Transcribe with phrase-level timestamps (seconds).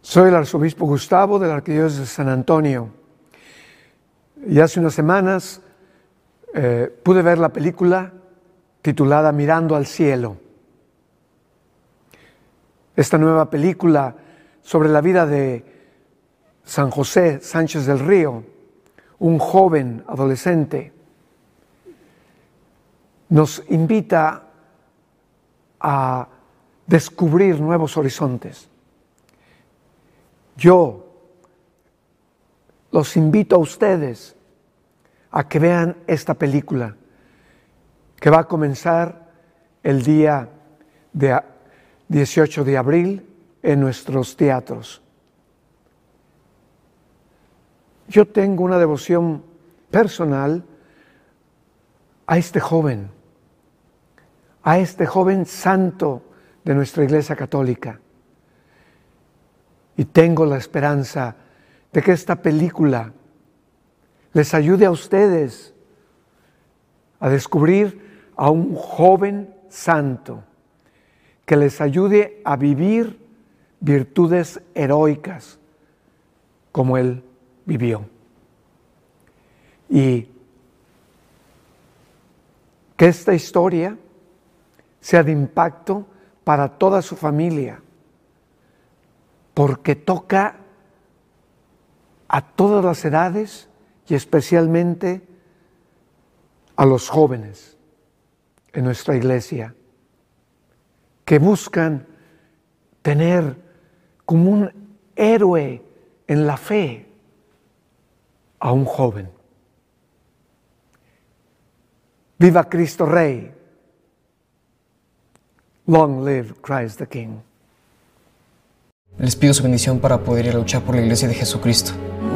[0.00, 2.90] Soy el arzobispo Gustavo de la Arquidiócesis de San Antonio.
[4.46, 5.60] Y hace unas semanas
[6.54, 8.12] eh, pude ver la película
[8.80, 10.36] titulada Mirando al cielo.
[12.94, 14.14] Esta nueva película
[14.62, 15.64] sobre la vida de
[16.64, 18.44] San José Sánchez del Río,
[19.18, 20.92] un joven adolescente,
[23.30, 24.44] nos invita
[25.80, 26.28] a
[26.86, 28.68] descubrir nuevos horizontes.
[30.58, 31.06] Yo
[32.90, 34.34] los invito a ustedes
[35.30, 36.96] a que vean esta película
[38.16, 39.30] que va a comenzar
[39.84, 40.48] el día
[41.12, 41.40] de
[42.08, 43.24] 18 de abril
[43.62, 45.00] en nuestros teatros.
[48.08, 49.44] Yo tengo una devoción
[49.92, 50.64] personal
[52.26, 53.12] a este joven,
[54.64, 56.22] a este joven santo
[56.64, 58.00] de nuestra Iglesia Católica.
[59.98, 61.34] Y tengo la esperanza
[61.92, 63.12] de que esta película
[64.32, 65.74] les ayude a ustedes
[67.18, 70.44] a descubrir a un joven santo
[71.44, 73.18] que les ayude a vivir
[73.80, 75.58] virtudes heroicas
[76.70, 77.24] como él
[77.66, 78.04] vivió.
[79.88, 80.28] Y
[82.96, 83.98] que esta historia
[85.00, 86.06] sea de impacto
[86.44, 87.82] para toda su familia,
[89.58, 90.54] porque toca
[92.28, 93.68] a todas las edades
[94.06, 95.20] y especialmente
[96.76, 97.76] a los jóvenes
[98.72, 99.74] en nuestra iglesia
[101.24, 102.06] que buscan
[103.02, 103.56] tener
[104.24, 105.82] como un héroe
[106.28, 107.08] en la fe
[108.60, 109.28] a un joven.
[112.38, 113.52] Viva Cristo Rey.
[115.88, 117.47] Long live Christ the King.
[119.18, 121.90] Les pido su bendición para poder ir a luchar por la iglesia de Jesucristo.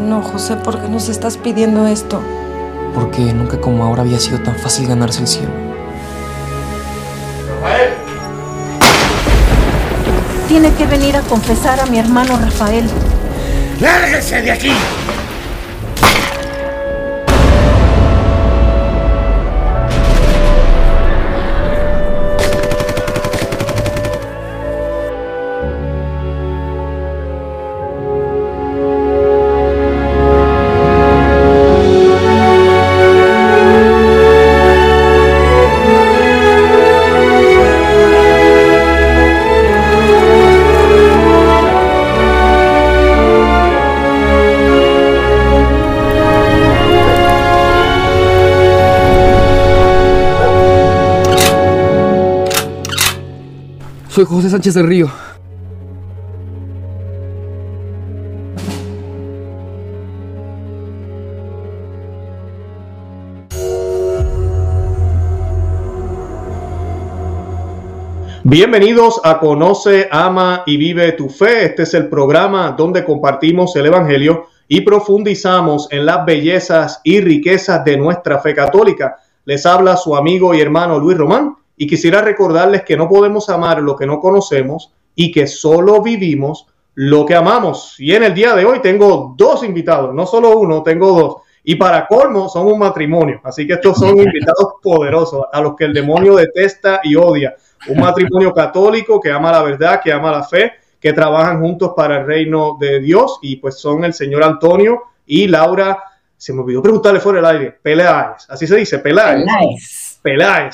[0.04, 2.20] No, José, ¿por qué nos estás pidiendo esto?
[2.92, 5.50] Porque nunca como ahora había sido tan fácil ganarse el cielo.
[7.48, 7.90] ¡Rafael!
[10.48, 12.84] Tiene que venir a confesar a mi hermano Rafael.
[13.80, 14.72] ¡Lárguese de aquí!
[54.12, 55.10] Soy José Sánchez del Río.
[68.44, 71.64] Bienvenidos a Conoce, Ama y Vive tu Fe.
[71.64, 77.82] Este es el programa donde compartimos el Evangelio y profundizamos en las bellezas y riquezas
[77.82, 79.16] de nuestra fe católica.
[79.46, 83.82] Les habla su amigo y hermano Luis Román y quisiera recordarles que no podemos amar
[83.82, 87.98] lo que no conocemos y que solo vivimos lo que amamos.
[87.98, 91.36] Y en el día de hoy tengo dos invitados, no solo uno, tengo dos.
[91.64, 93.40] Y para colmo son un matrimonio.
[93.44, 97.54] Así que estos son invitados poderosos a los que el demonio detesta y odia.
[97.88, 102.20] Un matrimonio católico que ama la verdad, que ama la fe, que trabajan juntos para
[102.20, 103.38] el reino de Dios.
[103.42, 106.02] Y pues son el señor Antonio y Laura.
[106.36, 107.78] Se me olvidó preguntarle fuera del aire.
[107.80, 108.46] Peláez.
[108.48, 109.44] Así se dice, Peláez.
[109.44, 110.01] Peláez,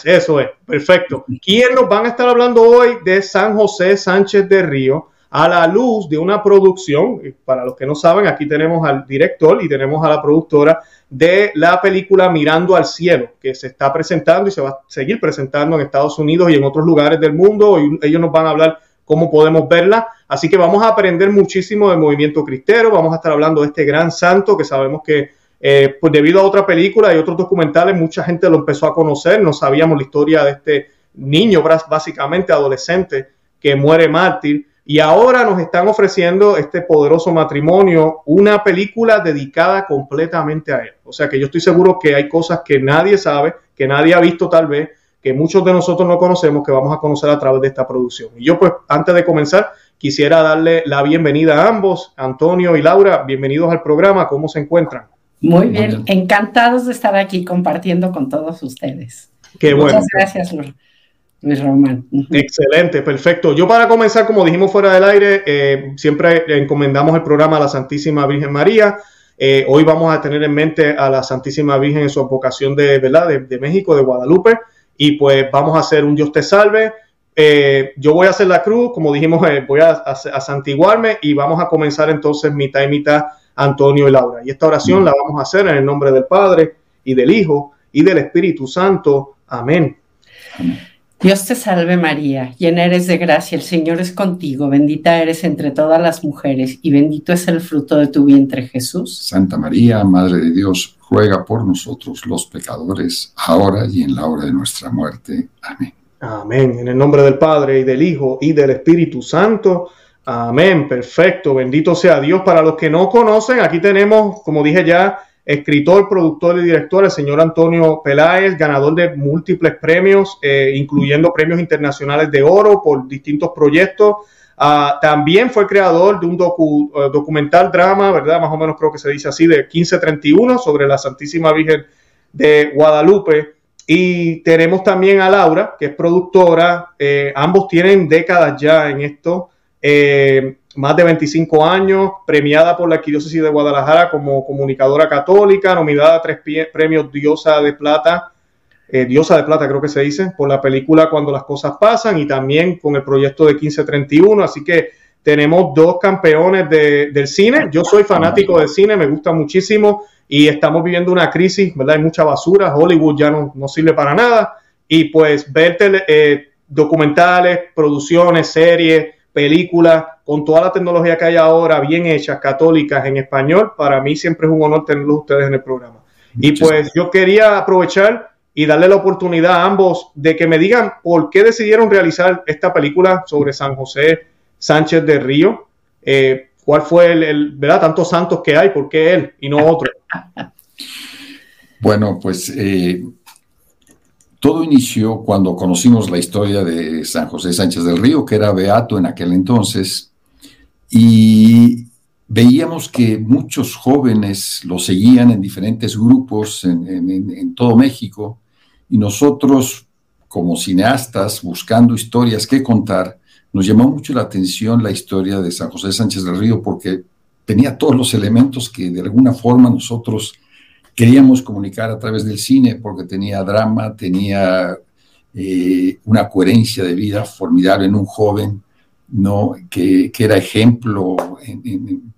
[0.04, 1.24] eso es, perfecto.
[1.42, 5.66] ¿Quién nos van a estar hablando hoy de San José Sánchez de Río a la
[5.66, 7.20] luz de una producción?
[7.44, 11.52] Para los que no saben, aquí tenemos al director y tenemos a la productora de
[11.54, 15.76] la película Mirando al Cielo, que se está presentando y se va a seguir presentando
[15.76, 17.78] en Estados Unidos y en otros lugares del mundo.
[17.78, 20.08] Y ellos nos van a hablar cómo podemos verla.
[20.28, 23.86] Así que vamos a aprender muchísimo del movimiento cristero, vamos a estar hablando de este
[23.86, 28.22] gran santo que sabemos que eh, pues debido a otra película y otros documentales, mucha
[28.22, 33.28] gente lo empezó a conocer, no sabíamos la historia de este niño, básicamente adolescente,
[33.60, 40.72] que muere mártir, y ahora nos están ofreciendo este poderoso matrimonio, una película dedicada completamente
[40.72, 40.92] a él.
[41.04, 44.20] O sea que yo estoy seguro que hay cosas que nadie sabe, que nadie ha
[44.20, 44.88] visto tal vez,
[45.20, 48.30] que muchos de nosotros no conocemos, que vamos a conocer a través de esta producción.
[48.38, 53.24] Y yo pues antes de comenzar, quisiera darle la bienvenida a ambos, Antonio y Laura,
[53.24, 55.06] bienvenidos al programa, ¿cómo se encuentran?
[55.40, 59.30] Muy bien, encantados de estar aquí compartiendo con todos ustedes.
[59.58, 59.98] Qué bueno.
[59.98, 60.52] Muchas gracias.
[61.40, 62.04] Luis Román.
[62.30, 63.54] Excelente, perfecto.
[63.54, 67.68] Yo para comenzar, como dijimos fuera del aire, eh, siempre encomendamos el programa a la
[67.68, 68.98] Santísima Virgen María.
[69.36, 72.98] Eh, hoy vamos a tener en mente a la Santísima Virgen en su vocación de,
[72.98, 73.28] ¿verdad?
[73.28, 74.58] De, México, de Guadalupe.
[74.96, 76.92] Y pues vamos a hacer un Dios te salve.
[77.36, 81.62] Eh, yo voy a hacer la cruz, como dijimos, voy a, a, santiguarme y vamos
[81.62, 83.26] a comenzar entonces mitad y mitad
[83.58, 84.40] Antonio y Laura.
[84.44, 87.72] Y esta oración la vamos a hacer en el nombre del Padre y del Hijo
[87.92, 89.36] y del Espíritu Santo.
[89.48, 89.96] Amén.
[90.58, 90.78] Amén.
[91.20, 95.72] Dios te salve María, llena eres de gracia, el Señor es contigo, bendita eres entre
[95.72, 99.18] todas las mujeres y bendito es el fruto de tu vientre Jesús.
[99.18, 104.44] Santa María, Madre de Dios, ruega por nosotros los pecadores, ahora y en la hora
[104.44, 105.48] de nuestra muerte.
[105.62, 105.92] Amén.
[106.20, 106.78] Amén.
[106.78, 109.90] En el nombre del Padre y del Hijo y del Espíritu Santo.
[110.30, 110.86] Amén.
[110.86, 111.54] Perfecto.
[111.54, 112.42] Bendito sea Dios.
[112.44, 117.10] Para los que no conocen, aquí tenemos, como dije ya, escritor, productor y director, el
[117.10, 123.52] señor Antonio Peláez, ganador de múltiples premios, eh, incluyendo premios internacionales de oro por distintos
[123.54, 124.16] proyectos.
[124.58, 128.38] Ah, también fue creador de un eh, documental drama, ¿verdad?
[128.38, 131.86] Más o menos creo que se dice así, de 1531 sobre la Santísima Virgen
[132.34, 133.54] de Guadalupe.
[133.86, 136.90] Y tenemos también a Laura, que es productora.
[136.98, 139.48] Eh, ambos tienen décadas ya en esto
[140.76, 146.22] más de 25 años, premiada por la Arquidiócesis de Guadalajara como comunicadora católica, nominada a
[146.22, 146.38] tres
[146.72, 148.32] premios Diosa de Plata,
[148.88, 152.18] eh, Diosa de Plata creo que se dice, por la película Cuando las cosas pasan
[152.18, 154.90] y también con el proyecto de 1531, así que
[155.22, 160.82] tenemos dos campeones del cine, yo soy fanático del cine, me gusta muchísimo y estamos
[160.82, 161.96] viviendo una crisis, ¿verdad?
[161.96, 164.54] Hay mucha basura, Hollywood ya no, no sirve para nada.
[164.86, 165.76] Y pues ver
[166.06, 169.06] eh, documentales, producciones, series,
[169.38, 174.16] películas, con toda la tecnología que hay ahora, bien hechas, católicas, en español, para mí
[174.16, 176.02] siempre es un honor tenerlos ustedes en el programa.
[176.40, 180.94] Y pues yo quería aprovechar y darle la oportunidad a ambos de que me digan
[181.04, 184.26] por qué decidieron realizar esta película sobre San José
[184.58, 185.68] Sánchez de Río.
[186.02, 189.88] Eh, ¿Cuál fue el, verdad, tantos santos que hay, por qué él y no otro?
[191.80, 193.04] Bueno, pues eh,
[194.40, 198.96] todo inició cuando conocimos la historia de San José Sánchez del Río, que era beato
[198.96, 200.12] en aquel entonces,
[200.90, 201.86] y
[202.28, 208.38] veíamos que muchos jóvenes lo seguían en diferentes grupos en, todo México
[208.88, 209.86] y nosotros
[210.28, 213.18] como cineastas buscando historias que contar,
[213.52, 217.02] nos llamó mucho la atención la historia de San José Sánchez del Río porque
[217.46, 220.34] tenía todos los elementos que de alguna forma nosotros
[220.98, 224.76] queríamos comunicar a través del cine, porque tenía drama, tenía
[225.32, 228.60] eh, una coherencia de vida formidable en un joven,
[229.12, 229.54] ¿no?
[229.70, 231.14] que, era ejemplo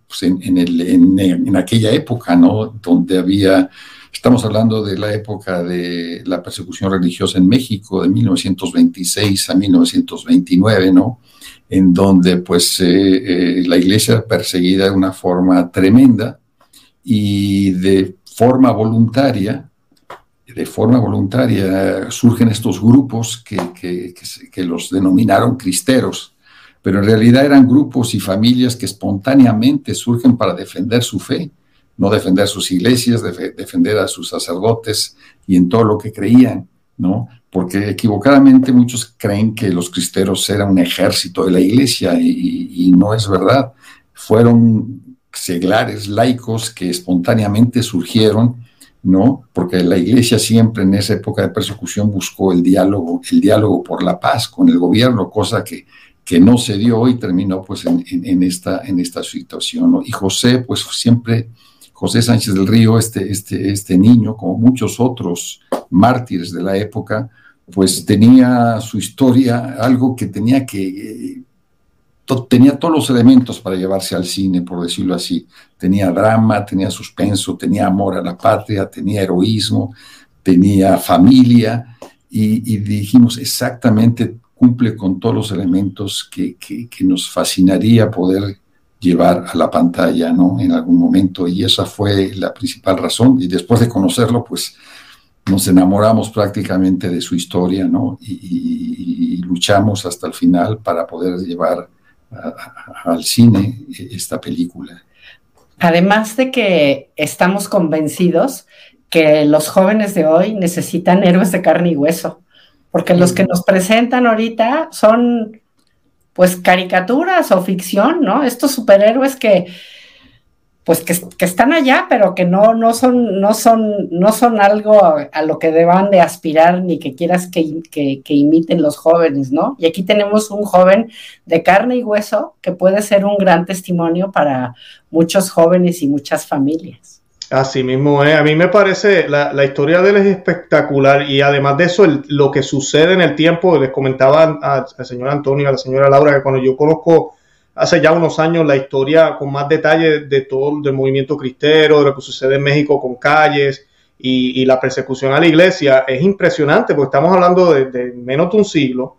[0.08, 2.74] pues, en, en, aquella época, ¿no?
[2.82, 3.68] donde había,
[4.10, 10.90] estamos hablando de la época de la persecución religiosa en México, de 1926 a 1929,
[10.90, 11.18] ¿no?
[11.68, 16.40] en donde pues eh, eh, la iglesia perseguida de una forma tremenda
[17.04, 19.68] y de forma voluntaria,
[20.46, 24.14] de forma voluntaria surgen estos grupos que, que,
[24.50, 26.34] que los denominaron cristeros,
[26.80, 31.50] pero en realidad eran grupos y familias que espontáneamente surgen para defender su fe,
[31.98, 35.16] no defender sus iglesias, defender a sus sacerdotes
[35.46, 36.66] y en todo lo que creían,
[36.96, 37.28] ¿no?
[37.50, 42.90] Porque equivocadamente muchos creen que los cristeros eran un ejército de la iglesia y, y
[42.90, 43.74] no es verdad.
[44.14, 48.64] Fueron seglares laicos que espontáneamente surgieron,
[49.02, 49.44] ¿no?
[49.52, 54.02] Porque la iglesia siempre en esa época de persecución buscó el diálogo, el diálogo por
[54.02, 55.86] la paz con el gobierno, cosa que
[56.30, 60.00] que no se dio y terminó pues en, esta, en esta situación.
[60.04, 61.48] Y José, pues siempre,
[61.92, 65.60] José Sánchez del Río, este, este, este niño, como muchos otros
[65.90, 67.28] mártires de la época,
[67.72, 71.42] pues tenía su historia, algo que tenía que...
[72.48, 75.46] tenía todos los elementos para llevarse al cine, por decirlo así.
[75.76, 79.94] Tenía drama, tenía suspenso, tenía amor a la patria, tenía heroísmo,
[80.42, 81.96] tenía familia,
[82.30, 86.56] y, dijimos exactamente cumple con todos los elementos que,
[87.00, 88.58] nos fascinaría poder
[89.00, 90.60] llevar a la pantalla, ¿no?
[90.60, 94.76] En algún momento, y esa fue la principal razón, y después de conocerlo, pues
[95.50, 98.18] nos enamoramos prácticamente de su historia, ¿no?
[98.20, 101.88] Y, luchamos hasta el final para poder llevar
[103.04, 105.02] al cine esta película.
[105.78, 108.66] Además de que estamos convencidos
[109.08, 112.42] que los jóvenes de hoy necesitan héroes de carne y hueso
[112.90, 115.60] porque los que nos presentan ahorita son,
[116.32, 118.42] pues, caricaturas o ficción, ¿no?
[118.42, 119.66] Estos superhéroes que,
[120.84, 125.42] pues que, están allá, pero que no, no, son, no, son, no son algo a,
[125.42, 129.76] lo que deban de aspirar ni que quieras que, que, imiten los jóvenes, ¿no?
[129.78, 131.10] Y aquí tenemos un joven
[131.44, 134.74] de carne y hueso que puede ser un gran testimonio para
[135.10, 137.20] muchos jóvenes y muchas familias.
[137.50, 138.36] Así mismo es.
[138.36, 142.06] A mí me parece, la, la historia de él es espectacular y además de eso,
[142.28, 146.34] lo que sucede en el tiempo, les comentaba al señor Antonio, a la señora Laura,
[146.34, 147.34] que cuando yo conozco
[147.80, 152.04] hace ya unos años la historia con más detalle de todo el movimiento cristero, de
[152.04, 153.86] lo que sucede en México con calles
[154.18, 158.66] y, la persecución a la iglesia, es impresionante porque estamos hablando de, menos de un
[158.66, 159.16] siglo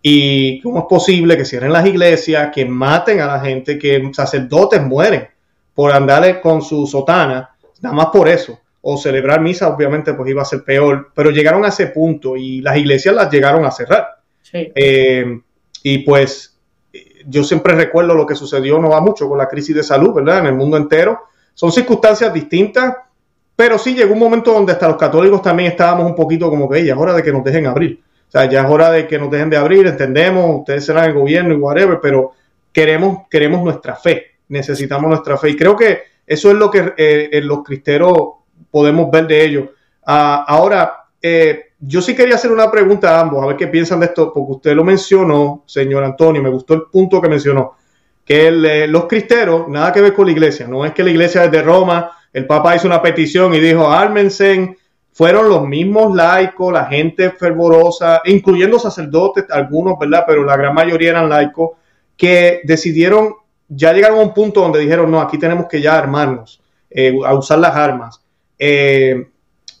[0.00, 4.82] y cómo es posible que cierren las iglesias, que maten a la gente, que sacerdotes
[4.82, 5.28] mueren
[5.74, 7.50] por andarle con su sotana,
[7.82, 8.58] nada más por eso.
[8.80, 12.62] O celebrar misa, obviamente, pues iba a ser peor, pero llegaron a ese punto y
[12.62, 14.06] las iglesias las llegaron a cerrar.
[14.54, 15.40] Eh,
[15.82, 16.57] y pues
[17.26, 20.40] yo siempre recuerdo lo que sucedió no va mucho con la crisis de salud, ¿verdad?
[20.40, 21.20] En el mundo entero.
[21.54, 22.94] Son circunstancias distintas,
[23.56, 26.84] pero sí llegó un momento donde hasta los católicos también estábamos un poquito como que
[26.84, 28.00] ya es hora de que nos dejen abrir.
[28.28, 31.14] O sea, ya es hora de que nos dejen de abrir, entendemos, ustedes serán el
[31.14, 32.32] gobierno y whatever, pero
[32.72, 35.50] queremos, queremos nuestra fe, necesitamos nuestra fe.
[35.50, 38.12] Y creo que eso es lo que eh, los cristeros
[38.70, 39.68] podemos ver de ellos.
[40.06, 44.00] Ah, ahora, eh, yo sí quería hacer una pregunta a ambos, a ver qué piensan
[44.00, 47.76] de esto, porque usted lo mencionó, señor Antonio, me gustó el punto que mencionó,
[48.24, 51.44] que eh, los cristeros, nada que ver con la iglesia, no es que la iglesia
[51.44, 54.76] es de Roma, el Papa hizo una petición y dijo, ármense,
[55.12, 60.24] fueron los mismos laicos, la gente fervorosa, incluyendo sacerdotes, algunos, ¿verdad?
[60.26, 61.70] Pero la gran mayoría eran laicos,
[62.16, 63.34] que decidieron,
[63.68, 67.34] ya llegaron a un punto donde dijeron, no, aquí tenemos que ya armarnos, eh, a
[67.34, 68.22] usar las armas.
[68.58, 69.28] Eh,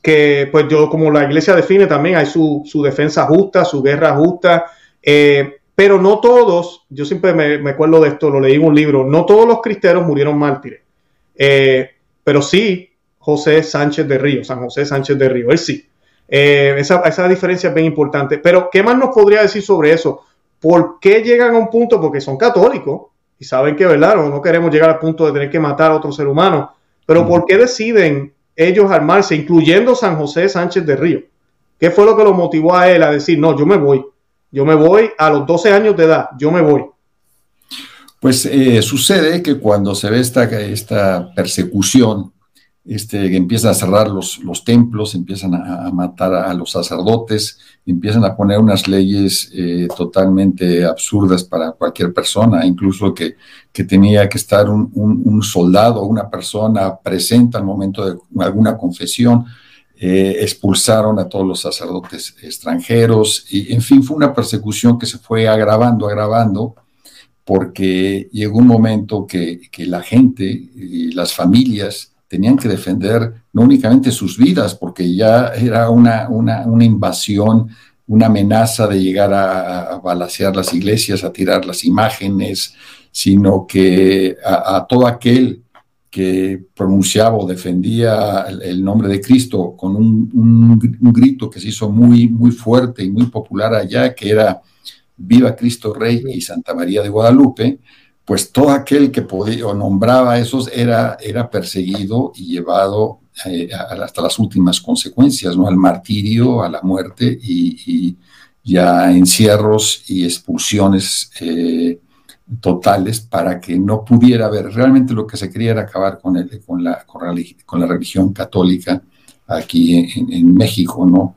[0.08, 4.64] que pues yo como la iglesia define también hay su, defensa justa, su guerra justa,
[5.02, 9.04] eh, pero no todos, yo siempre me, acuerdo de esto, lo leí en un libro,
[9.04, 10.80] no todos los cristeros murieron mártires,
[11.36, 11.90] eh,
[12.24, 15.86] pero sí José Sánchez de Río, San José Sánchez de Río, él sí.
[16.26, 18.38] Eh, esa, esa diferencia es bien importante.
[18.38, 20.24] Pero, ¿qué más nos podría decir sobre eso?
[20.58, 22.00] ¿Por qué llegan a un punto?
[22.00, 24.16] Porque son católicos y saben que, ¿verdad?
[24.16, 26.72] No, no queremos llegar al punto de tener que matar a otro ser humano.
[27.06, 31.20] Pero, ¿por qué deciden ellos armarse, incluyendo San José Sánchez de Río.
[31.78, 34.04] ¿Qué fue lo que lo motivó a él a decir, no, yo me voy,
[34.50, 36.84] yo me voy a los 12 años de edad, yo me voy?
[38.20, 42.32] Pues eh, sucede que cuando se ve esta, esta persecución
[42.88, 48.34] este, empiezan a cerrar los, los templos, empiezan a, matar a, los sacerdotes, empiezan a
[48.34, 53.36] poner unas leyes eh, totalmente absurdas para cualquier persona, incluso que,
[53.86, 59.44] tenía que estar un, un, soldado o una persona presente al momento de alguna confesión.
[60.00, 65.18] Eh, expulsaron a todos los sacerdotes extranjeros y en fin fue una persecución que se
[65.18, 66.74] fue agravando, agravando
[67.44, 73.62] porque llegó un momento que, que la gente y las familias tenían que defender no
[73.62, 77.68] únicamente sus vidas, porque ya era una, una, invasión,
[78.06, 82.74] una amenaza de llegar a, a, balasear las iglesias, a tirar las imágenes,
[83.10, 85.62] sino que a, todo aquel
[86.10, 91.90] que pronunciaba o defendía el, nombre de Cristo con un, un, grito que se hizo
[91.90, 94.60] muy, muy fuerte y muy popular allá, que era
[95.16, 97.78] Viva Cristo Rey y Santa María de Guadalupe,
[98.28, 103.70] pues todo aquel que podía o nombraba a esos era, era perseguido y llevado eh,
[103.72, 105.66] hasta las últimas consecuencias, ¿no?
[105.66, 108.18] Al martirio, a la muerte y,
[108.76, 112.00] a encierros y expulsiones eh,
[112.60, 114.74] totales para que no pudiera haber.
[114.74, 119.00] Realmente lo que se quería era acabar con, el, con, la, con la religión católica
[119.46, 121.36] aquí en, en México, ¿no?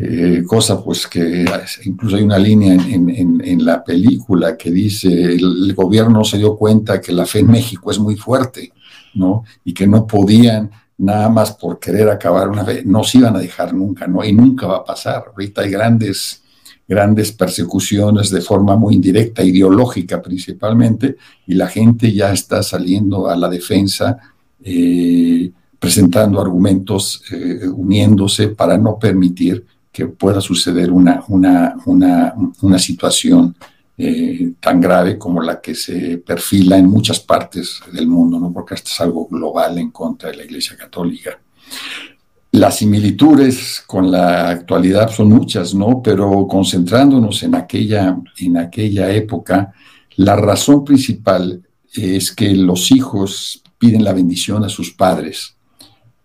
[0.00, 1.44] Eh, cosa pues que
[1.84, 7.12] incluso hay una línea en, la película que dice el, gobierno se dio cuenta que
[7.12, 8.72] la fe en México es muy fuerte,
[9.14, 9.42] ¿no?
[9.64, 13.40] Y que no podían nada más por querer acabar una fe, no se iban a
[13.40, 14.24] dejar nunca, ¿no?
[14.24, 15.24] Y nunca va a pasar.
[15.32, 16.42] Ahorita hay grandes,
[16.86, 23.36] grandes persecuciones de forma muy indirecta, ideológica principalmente, y la gente ya está saliendo a
[23.36, 24.16] la defensa.
[24.62, 29.64] Eh, presentando argumentos, eh, uniéndose para no permitir
[29.98, 33.56] que pueda suceder una, una, una, una situación
[33.96, 38.52] eh, tan grave como la que se perfila en muchas partes del mundo, ¿no?
[38.52, 41.40] porque esto es algo global en contra de la Iglesia Católica.
[42.52, 46.00] Las similitudes con la actualidad son muchas, ¿no?
[46.00, 49.72] Pero concentrándonos en aquella, en aquella época,
[50.14, 51.60] la razón principal
[51.92, 55.57] es que los hijos piden la bendición a sus padres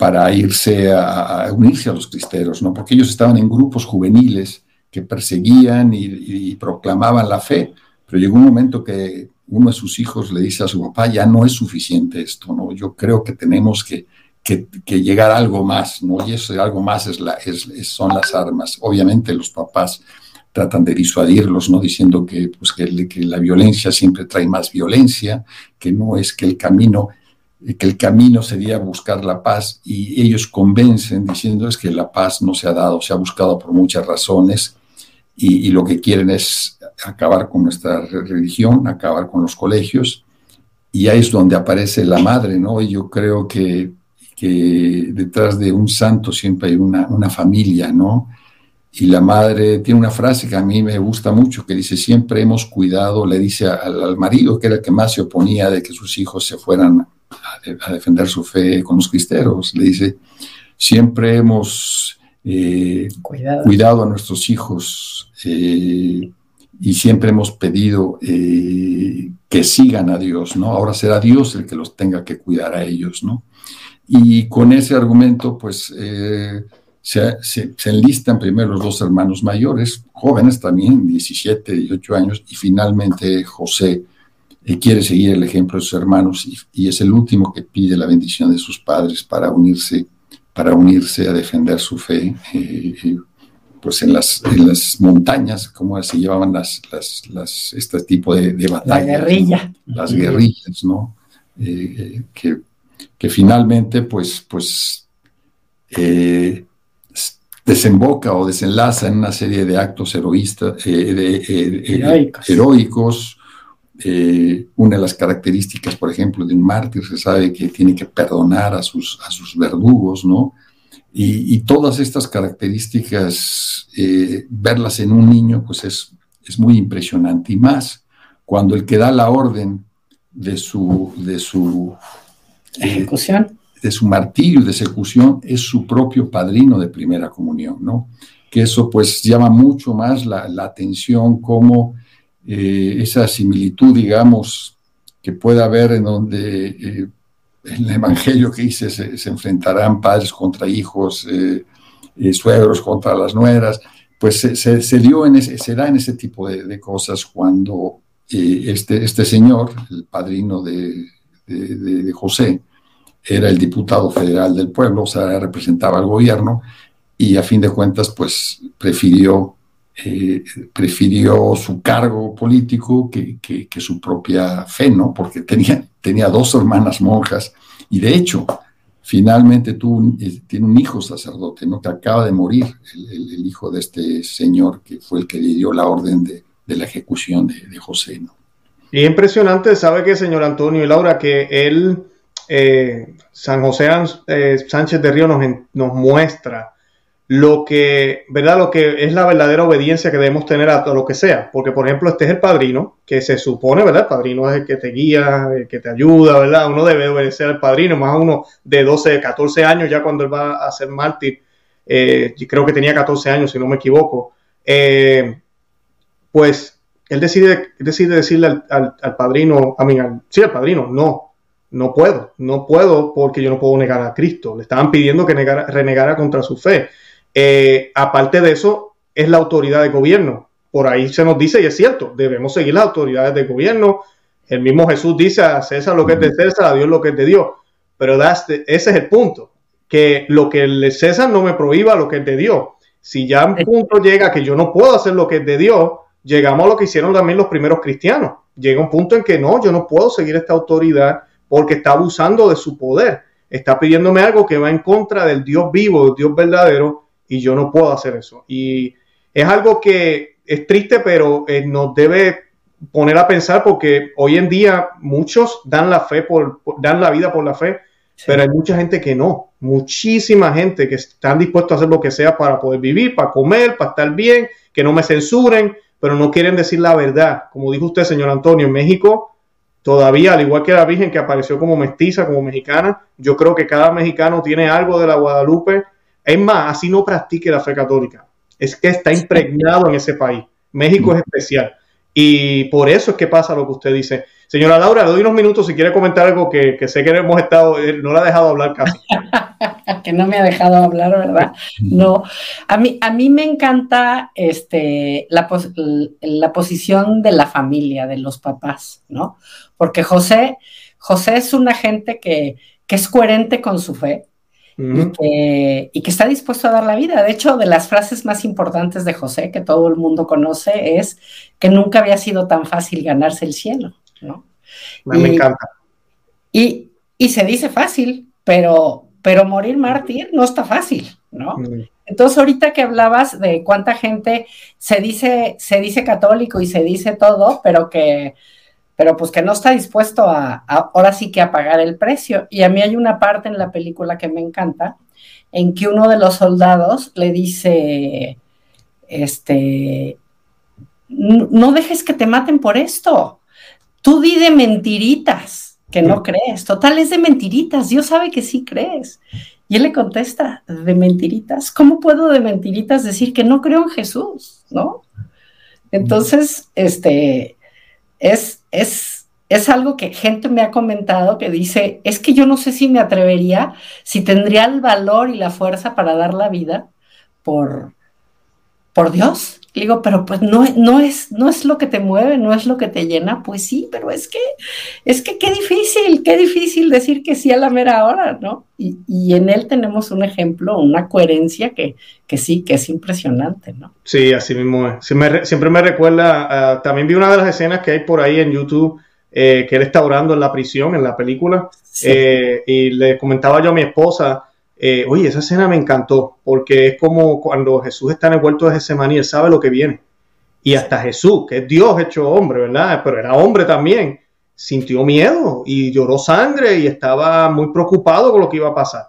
[0.04, 2.74] para irse a, unirse a los cristeros, ¿no?
[2.74, 7.74] Porque ellos estaban en grupos juveniles que perseguían y, proclamaban la fe,
[8.06, 11.26] pero llegó un momento que uno de sus hijos le dice a su papá, ya
[11.26, 12.74] no es suficiente esto, ¿no?
[12.74, 14.06] Yo creo que tenemos que,
[14.86, 16.28] llegar a algo más, ¿no?
[16.28, 18.78] Y eso algo más es la, es, son las armas.
[18.82, 20.02] Obviamente los papás
[20.52, 21.80] tratan de disuadirlos, ¿no?
[21.80, 25.46] Diciendo que, pues, que, que, la violencia siempre trae más violencia,
[25.80, 27.08] que no es que el camino,
[27.78, 32.42] que el camino sería buscar la paz, y ellos convencen diciendo es que la paz
[32.42, 34.76] no se ha dado, se ha buscado por muchas razones,
[35.36, 40.24] y, lo que quieren es acabar con nuestra religión, acabar con los colegios,
[40.92, 42.80] y ahí es donde aparece la madre, ¿no?
[42.80, 43.92] Y yo creo que,
[44.36, 48.30] que detrás de un santo siempre hay una, una familia, ¿no?
[48.96, 52.42] Y la madre tiene una frase que a mí me gusta mucho, que dice, siempre
[52.42, 55.94] hemos cuidado, le dice al, marido, que era el que más se oponía de que
[55.94, 60.18] sus hijos se fueran a, defender su fe con los cristeros, le dice,
[60.78, 64.04] siempre hemos eh, cuidado.
[64.04, 66.30] a nuestros hijos eh,
[66.82, 70.68] y siempre hemos pedido eh, que sigan a Dios, ¿no?
[70.68, 73.44] Ahora será Dios el que los tenga que cuidar a ellos, ¿no?
[74.08, 75.94] Y con ese argumento, pues
[77.04, 84.04] se, enlistan primero los dos hermanos mayores, jóvenes también, 17, 18 años, y finalmente José
[84.66, 88.06] eh, quiere seguir el ejemplo de sus hermanos y, es el último que pide la
[88.06, 90.06] bendición de sus padres para unirse,
[90.54, 92.36] para unirse a defender su fe.
[92.54, 93.18] Eh, eh,
[93.82, 96.82] pues en las, las montañas, como se llevaban las,
[97.30, 98.88] las, este tipo de, de batallas.
[98.88, 99.74] La guerrilla.
[99.86, 101.16] Las guerrillas, ¿no?
[101.56, 102.62] que,
[103.18, 105.06] que, finalmente, pues, pues
[107.66, 112.32] desemboca o desenlaza en una serie de actos heroístas, eh, de, eh,
[114.04, 118.06] eh, una de las características, por ejemplo, de un mártir se sabe que tiene que
[118.06, 120.54] perdonar a sus, a sus verdugos, ¿no?
[121.16, 123.88] Y, todas estas características,
[124.50, 126.12] verlas en un niño, pues es,
[126.44, 127.54] es muy impresionante.
[127.54, 128.04] Y más
[128.46, 129.86] cuando el que da la orden
[130.32, 131.96] de su, de su
[132.80, 138.08] ejecución de su martirio y de ejecución es su propio padrino de primera comunión, ¿no?
[138.50, 141.96] Que eso pues llama mucho más la, atención como
[142.48, 144.78] eh, esa similitud, digamos,
[145.22, 147.08] que puede haber en donde eh,
[147.64, 151.64] en el Evangelio que dice se, enfrentarán padres contra hijos, eh,
[152.34, 153.80] suegros contra las nueras,
[154.20, 159.26] pues se, dio en ese, se da en ese tipo de, cosas cuando este, este
[159.26, 161.06] señor, el padrino de,
[161.46, 162.62] de José,
[163.26, 166.62] era el diputado federal del pueblo, o sea, representaba al gobierno
[167.18, 169.56] y a fin de cuentas, pues prefirió,
[169.96, 175.14] eh, prefirió su cargo político que, su propia fe, ¿no?
[175.14, 177.54] Porque tenía, tenía dos hermanas monjas
[177.90, 178.48] y de hecho,
[179.04, 181.80] finalmente tuvo eh, tiene un hijo sacerdote, ¿no?
[181.80, 182.66] Que acaba de morir,
[183.12, 186.86] el, hijo de este señor que fue el que le dio la orden de, la
[186.86, 188.34] ejecución de, José, ¿no?
[188.92, 191.20] Y impresionante, ¿sabe qué, señor Antonio y Laura?
[191.20, 192.04] Que él
[192.48, 193.90] eh, San José
[194.68, 196.74] Sánchez de Río nos, muestra
[197.28, 198.58] lo que, ¿verdad?
[198.58, 201.50] Lo que es la verdadera obediencia que debemos tener a todo lo que sea.
[201.52, 204.04] Porque, por ejemplo, este es el padrino, que se supone, ¿verdad?
[204.04, 206.68] El padrino es el que te guía, el que te ayuda, ¿verdad?
[206.68, 210.34] Uno debe obedecer al padrino, más a uno de 12, 14 años, ya cuando él
[210.34, 211.42] va a ser mártir.
[211.86, 214.34] Eh, creo que tenía 14 años, si no me equivoco.
[216.32, 219.98] pues él decide, decide decirle al, padrino, a mí,
[220.30, 221.34] sí, al padrino, no,
[221.72, 224.56] no puedo, no puedo porque yo no puedo negar a Cristo.
[224.56, 226.90] Le estaban pidiendo que renegara contra su fe.
[227.34, 230.50] Eh, aparte de eso, es la autoridad de gobierno.
[230.72, 234.02] Por ahí se nos dice, y es cierto, debemos seguir las autoridades de gobierno.
[234.48, 237.10] El mismo Jesús dice a César lo que es de César, a Dios lo que
[237.10, 237.48] es de Dios.
[237.98, 239.52] Pero ese es el punto,
[239.88, 242.70] que lo que el César no me prohíba lo que es de Dios.
[243.00, 245.92] Si ya un punto llega que yo no puedo hacer lo que es de Dios,
[246.24, 248.32] llegamos a lo que hicieron también los primeros cristianos.
[248.56, 252.50] Llega un punto en que no, yo no puedo seguir esta autoridad porque está abusando
[252.50, 253.22] de su poder.
[253.50, 257.56] Está pidiéndome algo que va en contra del Dios vivo, del Dios verdadero, y yo
[257.56, 258.46] no puedo hacer eso.
[258.48, 258.96] Y
[259.34, 262.40] es algo que es triste, pero eh, nos debe
[262.92, 267.32] poner a pensar porque hoy en día muchos dan la fe por, dan la vida
[267.32, 267.80] por la fe,
[268.28, 272.12] pero hay mucha gente que no, muchísima gente que están dispuestos a hacer lo que
[272.12, 276.30] sea para poder vivir, para comer, para estar bien, que no me censuren, pero no
[276.30, 277.44] quieren decir la verdad.
[277.52, 279.34] Como dijo usted, señor Antonio, en México
[279.84, 283.68] Todavía, al igual que la Virgen que apareció como mestiza, como mexicana, yo creo que
[283.68, 285.84] cada mexicano tiene algo de la Guadalupe.
[286.24, 288.26] Es más, así no practique la fe católica.
[288.58, 290.44] Es que está impregnado en ese país.
[290.72, 291.74] México es especial.
[292.14, 294.26] Y por eso es que pasa lo que usted dice.
[294.48, 297.80] Señora Laura, le doy unos minutos si quiere comentar algo que, sé que hemos estado,
[297.80, 299.00] eh, no la ha dejado hablar casi.
[300.04, 301.54] que no me ha dejado hablar, ¿verdad?
[301.82, 302.24] No.
[302.68, 305.48] A mí, a mí me encanta este, la,
[306.22, 309.38] la posición de la familia, de los papás, ¿no?
[309.76, 310.58] Porque José,
[311.00, 314.28] José es una gente que, que es coherente con su fe,
[314.78, 317.24] y, que, y, que, está dispuesto a dar la vida.
[317.24, 321.20] De hecho, de las frases más importantes de José, que todo el mundo conoce, es
[321.60, 323.94] que nunca había sido tan fácil ganarse el cielo.
[324.22, 324.46] ¿no?
[325.06, 325.70] Me, encanta.
[326.52, 326.90] Y,
[327.30, 331.56] se dice fácil, pero, pero morir mártir no está fácil, ¿no?
[332.06, 334.46] Entonces, ahorita que hablabas de cuánta gente
[334.78, 338.36] se dice, se dice católico y se dice todo, pero que,
[338.96, 342.48] pero pues que no está dispuesto a, ahora sí que a pagar el precio.
[342.50, 344.98] Y a mí hay una parte en la película que me encanta,
[345.52, 348.38] en que uno de los soldados le dice,
[349.08, 350.18] este,
[351.08, 353.40] no dejes que te maten por esto.
[354.02, 356.66] Tú di de mentiritas que no crees.
[356.66, 357.90] Total, es de mentiritas.
[357.90, 359.20] Dios sabe que sí crees.
[359.68, 361.72] Y él le contesta, de mentiritas.
[361.72, 364.66] ¿Cómo puedo de mentiritas decir que no creo en Jesús?
[364.70, 365.04] ¿No?
[365.92, 367.53] Entonces, este,
[368.24, 372.58] es, es, es algo que gente me ha comentado que dice, es que yo no
[372.58, 376.88] sé si me atrevería, si tendría el valor y la fuerza para dar la vida
[377.44, 377.94] por,
[378.94, 382.54] por Dios digo, pero pues no, no, es, no es lo que te mueve, no
[382.54, 383.42] es lo que te llena.
[383.44, 384.40] Pues sí, pero es que,
[385.06, 388.66] es que qué difícil, qué difícil decir que sí a la mera hora, ¿no?
[388.78, 391.96] Y, en él tenemos un ejemplo, una coherencia que,
[392.28, 393.94] que sí, que es impresionante, ¿no?
[394.04, 395.06] Sí, así mismo es.
[395.06, 399.00] siempre me recuerda, también vi una de las escenas que hay por ahí en YouTube.
[399.36, 401.68] Eh, que él está orando en la prisión, en la película,
[402.04, 404.44] eh, y le comentaba yo a mi esposa,
[404.86, 408.66] eh, oye, esa escena me encantó, porque es como cuando Jesús está en el huerto
[408.66, 410.02] de Getsemaní, él sabe lo que viene.
[410.62, 413.00] Y hasta Jesús, que es Dios hecho hombre, ¿verdad?
[413.02, 414.20] Pero era hombre también,
[414.54, 419.06] sintió miedo y lloró sangre y estaba muy preocupado con lo que iba a pasar.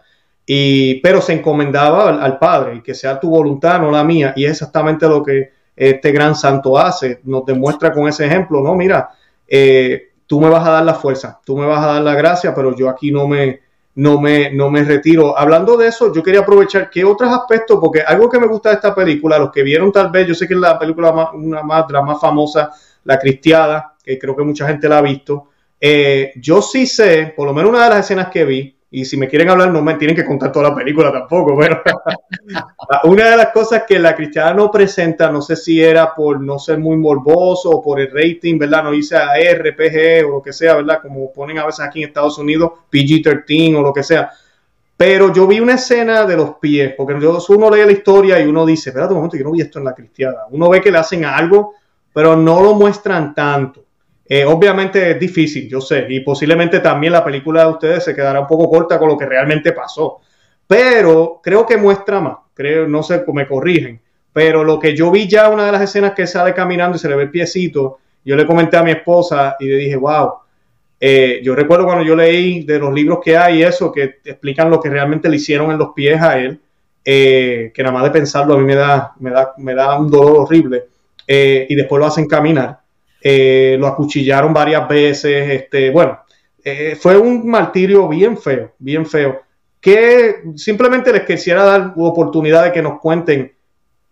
[0.47, 4.33] Y, pero se encomendaba al, Padre, y que sea tu voluntad, no la mía.
[4.37, 8.77] Y es exactamente lo que este gran santo hace, nos demuestra con ese ejemplo, ¿no?
[8.77, 9.11] Mira,
[9.49, 12.55] eh, tú me vas a dar la fuerza, tú me vas a dar la gracia,
[12.55, 13.64] pero yo aquí no me,
[13.97, 15.39] no me, no me retiro.
[15.39, 18.77] Hablando de eso, yo quería aprovechar qué otros aspectos, porque algo que me gusta de
[18.77, 21.63] esta película, los que vieron tal vez, yo sé que es la película más, una
[21.63, 22.71] más, la más famosa,
[23.05, 25.51] La Cristiada, que creo que mucha gente la ha visto.
[25.81, 29.17] Eh, yo sí sé, por lo menos una de las escenas que vi, y si
[29.17, 31.83] me quieren hablar, no me tienen que contar toda la película tampoco, pero
[33.05, 36.61] una de las cosas que la cristiana no presenta, no sé si era por no
[36.61, 38.85] ser muy morboso o por el rating, ¿verdad?
[38.85, 41.01] No dice RPG o lo que sea, ¿verdad?
[41.03, 44.31] Como ponen a veces aquí en Estados Unidos, PG-13 o lo que sea.
[44.97, 48.65] Pero yo vi una escena de los pies, porque uno lee la historia y uno
[48.65, 50.43] dice, espérate un momento, yo no vi esto en la cristiana.
[50.51, 51.75] Uno ve que le hacen algo,
[52.13, 53.84] pero no lo muestran tanto.
[54.27, 58.41] Eh, obviamente es difícil, yo sé, y posiblemente también la película de ustedes se quedará
[58.41, 60.21] un poco corta con lo que realmente pasó,
[60.67, 64.01] pero creo que muestra más, creo, no sé, me corrigen,
[64.33, 67.09] pero lo que yo vi ya, una de las escenas que sale caminando y se
[67.09, 70.33] le ve el piecito, yo le comenté a mi esposa y le dije, wow,
[70.99, 74.81] eh, yo recuerdo cuando yo leí de los libros que hay eso, que explican lo
[74.81, 76.59] que realmente le hicieron en los pies a él,
[77.05, 80.11] eh, que nada más de pensarlo a mí me da, me da, me da un
[80.11, 80.85] dolor horrible,
[81.27, 82.84] y después lo hacen caminar.
[83.27, 86.21] Eh, lo acuchillaron varias veces, este, bueno,
[86.63, 89.41] eh, fue un martirio bien feo, bien feo,
[89.81, 93.55] que simplemente les quisiera dar oportunidad de que nos cuenten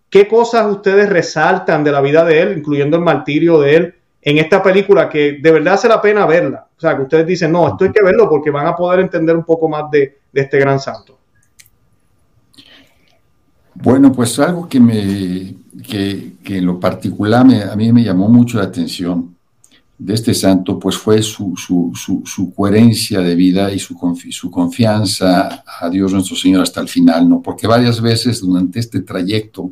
[0.08, 4.38] qué cosas ustedes resaltan de la vida de él, incluyendo el martirio de él, en
[4.38, 6.68] esta película que de verdad hace la pena verla.
[6.74, 9.36] O sea, que ustedes dicen, no, esto hay que verlo porque van a poder entender
[9.36, 11.18] un poco más de, de este gran santo.
[13.74, 18.64] Bueno, pues algo que me, que, en lo particular a mí me llamó mucho la
[18.64, 19.34] atención
[19.98, 23.96] de este santo, pues fue su, su, coherencia de vida y su,
[24.30, 27.40] su, confianza a Dios nuestro Señor hasta el final, ¿no?
[27.40, 29.70] Porque varias veces durante este trayecto,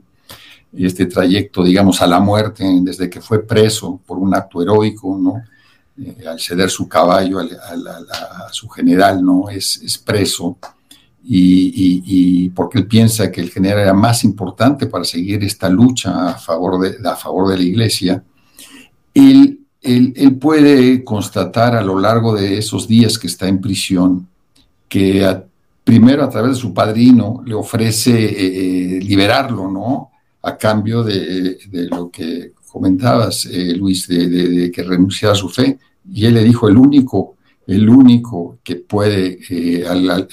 [0.72, 5.42] este trayecto, digamos, a la muerte, desde que fue preso por un acto heroico, ¿no?
[6.00, 9.50] Eh, al ceder su caballo a, su general, ¿no?
[9.50, 10.56] Es, es preso
[11.22, 16.38] y, porque él piensa que el general era más importante para seguir esta lucha a
[16.38, 18.24] favor de, a favor de la iglesia,
[19.14, 24.28] él, él, puede constatar a lo largo de esos días que está en prisión
[24.88, 25.24] que
[25.84, 30.10] primero a través de su padrino le ofrece eh, eh, liberarlo, ¿no?
[30.42, 31.58] A cambio de,
[31.90, 35.78] lo que comentabas, eh, Luis, de, de, que renunciara a su fe.
[36.12, 39.84] Y él le dijo, el único el único que puede, eh,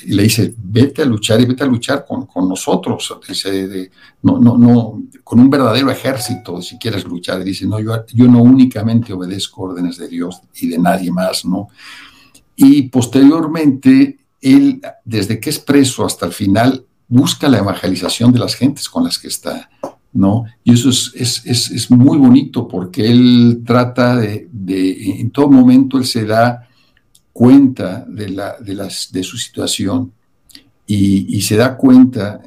[0.08, 3.92] le dice, vete a luchar y vete a luchar con, con nosotros, dice,
[4.24, 8.42] no, no, no, con un verdadero ejército, si quieres luchar, dice, no, yo, yo no
[8.42, 11.70] únicamente obedezco órdenes de Dios y de nadie más, ¿no?
[12.56, 18.56] Y posteriormente, él, desde que es preso hasta el final, busca la evangelización de las
[18.56, 19.70] gentes con las que está,
[20.12, 20.46] ¿no?
[20.64, 25.50] Y eso es, es, es, es muy bonito porque él trata de, de, en todo
[25.50, 26.67] momento, él se da
[27.38, 30.12] cuenta de, la, de, las, de su situación
[30.88, 32.42] y, se da cuenta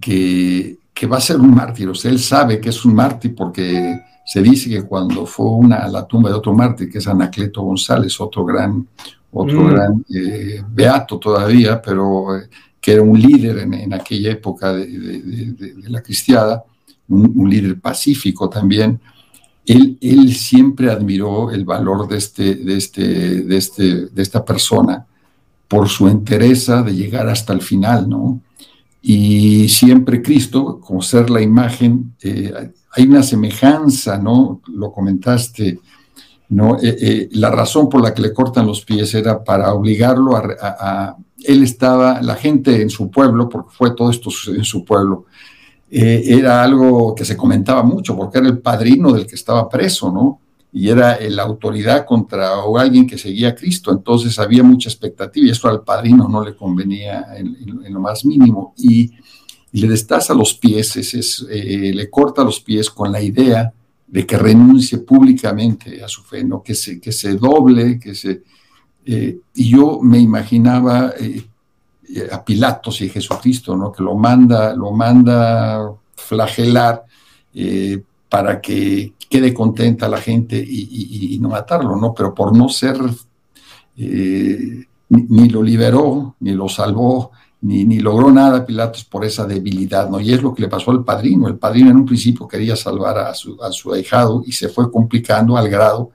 [0.00, 1.86] que, que, va a ser un mártir.
[1.90, 5.76] O sea, él sabe que es un mártir porque se dice que cuando fue una,
[5.76, 8.88] a la tumba de otro mártir, que es Anacleto González, otro gran,
[9.32, 9.70] otro mm.
[9.70, 12.48] gran eh, beato todavía, pero eh,
[12.80, 16.64] que era un líder en, aquella época de, la cristiada,
[17.06, 18.98] un, líder pacífico también,
[19.66, 23.02] él, siempre admiró el valor de, este, de, este,
[23.42, 25.06] de, este, de esta persona
[25.68, 28.40] por su entereza de llegar hasta el final, ¿no?
[29.00, 32.52] Y siempre Cristo, como ser la imagen, eh,
[32.92, 34.60] hay una semejanza, ¿no?
[34.68, 35.80] Lo comentaste,
[36.50, 36.76] ¿no?
[36.76, 41.16] Eh, eh, la razón por la que le cortan los pies era para obligarlo a,
[41.44, 45.24] Él estaba, la gente en su pueblo, porque fue todo esto en su pueblo,
[45.94, 50.10] eh, era algo que se comentaba mucho, porque era el padrino del que estaba preso,
[50.10, 50.40] ¿no?
[50.72, 55.50] Y era la autoridad contra alguien que seguía a Cristo, entonces había mucha expectativa y
[55.50, 58.72] eso al padrino no le convenía en, lo más mínimo.
[58.78, 59.10] Y,
[59.74, 63.72] le destaza los pies, es, eh, le corta los pies con la idea
[64.06, 66.62] de que renuncie públicamente a su fe, ¿no?
[66.62, 68.42] que, se, que se doble, que se...
[69.06, 71.14] Eh, y yo me imaginaba
[72.30, 73.92] a Pilatos y Jesucristo, ¿no?
[73.92, 77.04] que lo manda, lo manda flagelar
[77.54, 82.14] eh, para que quede contenta la gente y, no matarlo, ¿no?
[82.14, 82.96] Pero por no ser,
[83.96, 87.30] eh, ni, lo liberó, ni lo salvó,
[87.62, 90.20] ni, ni, logró nada Pilatos por esa debilidad, ¿no?
[90.20, 91.48] Y es lo que le pasó al padrino.
[91.48, 94.90] El padrino en un principio quería salvar a su, a su ahijado y se fue
[94.90, 96.10] complicando al grado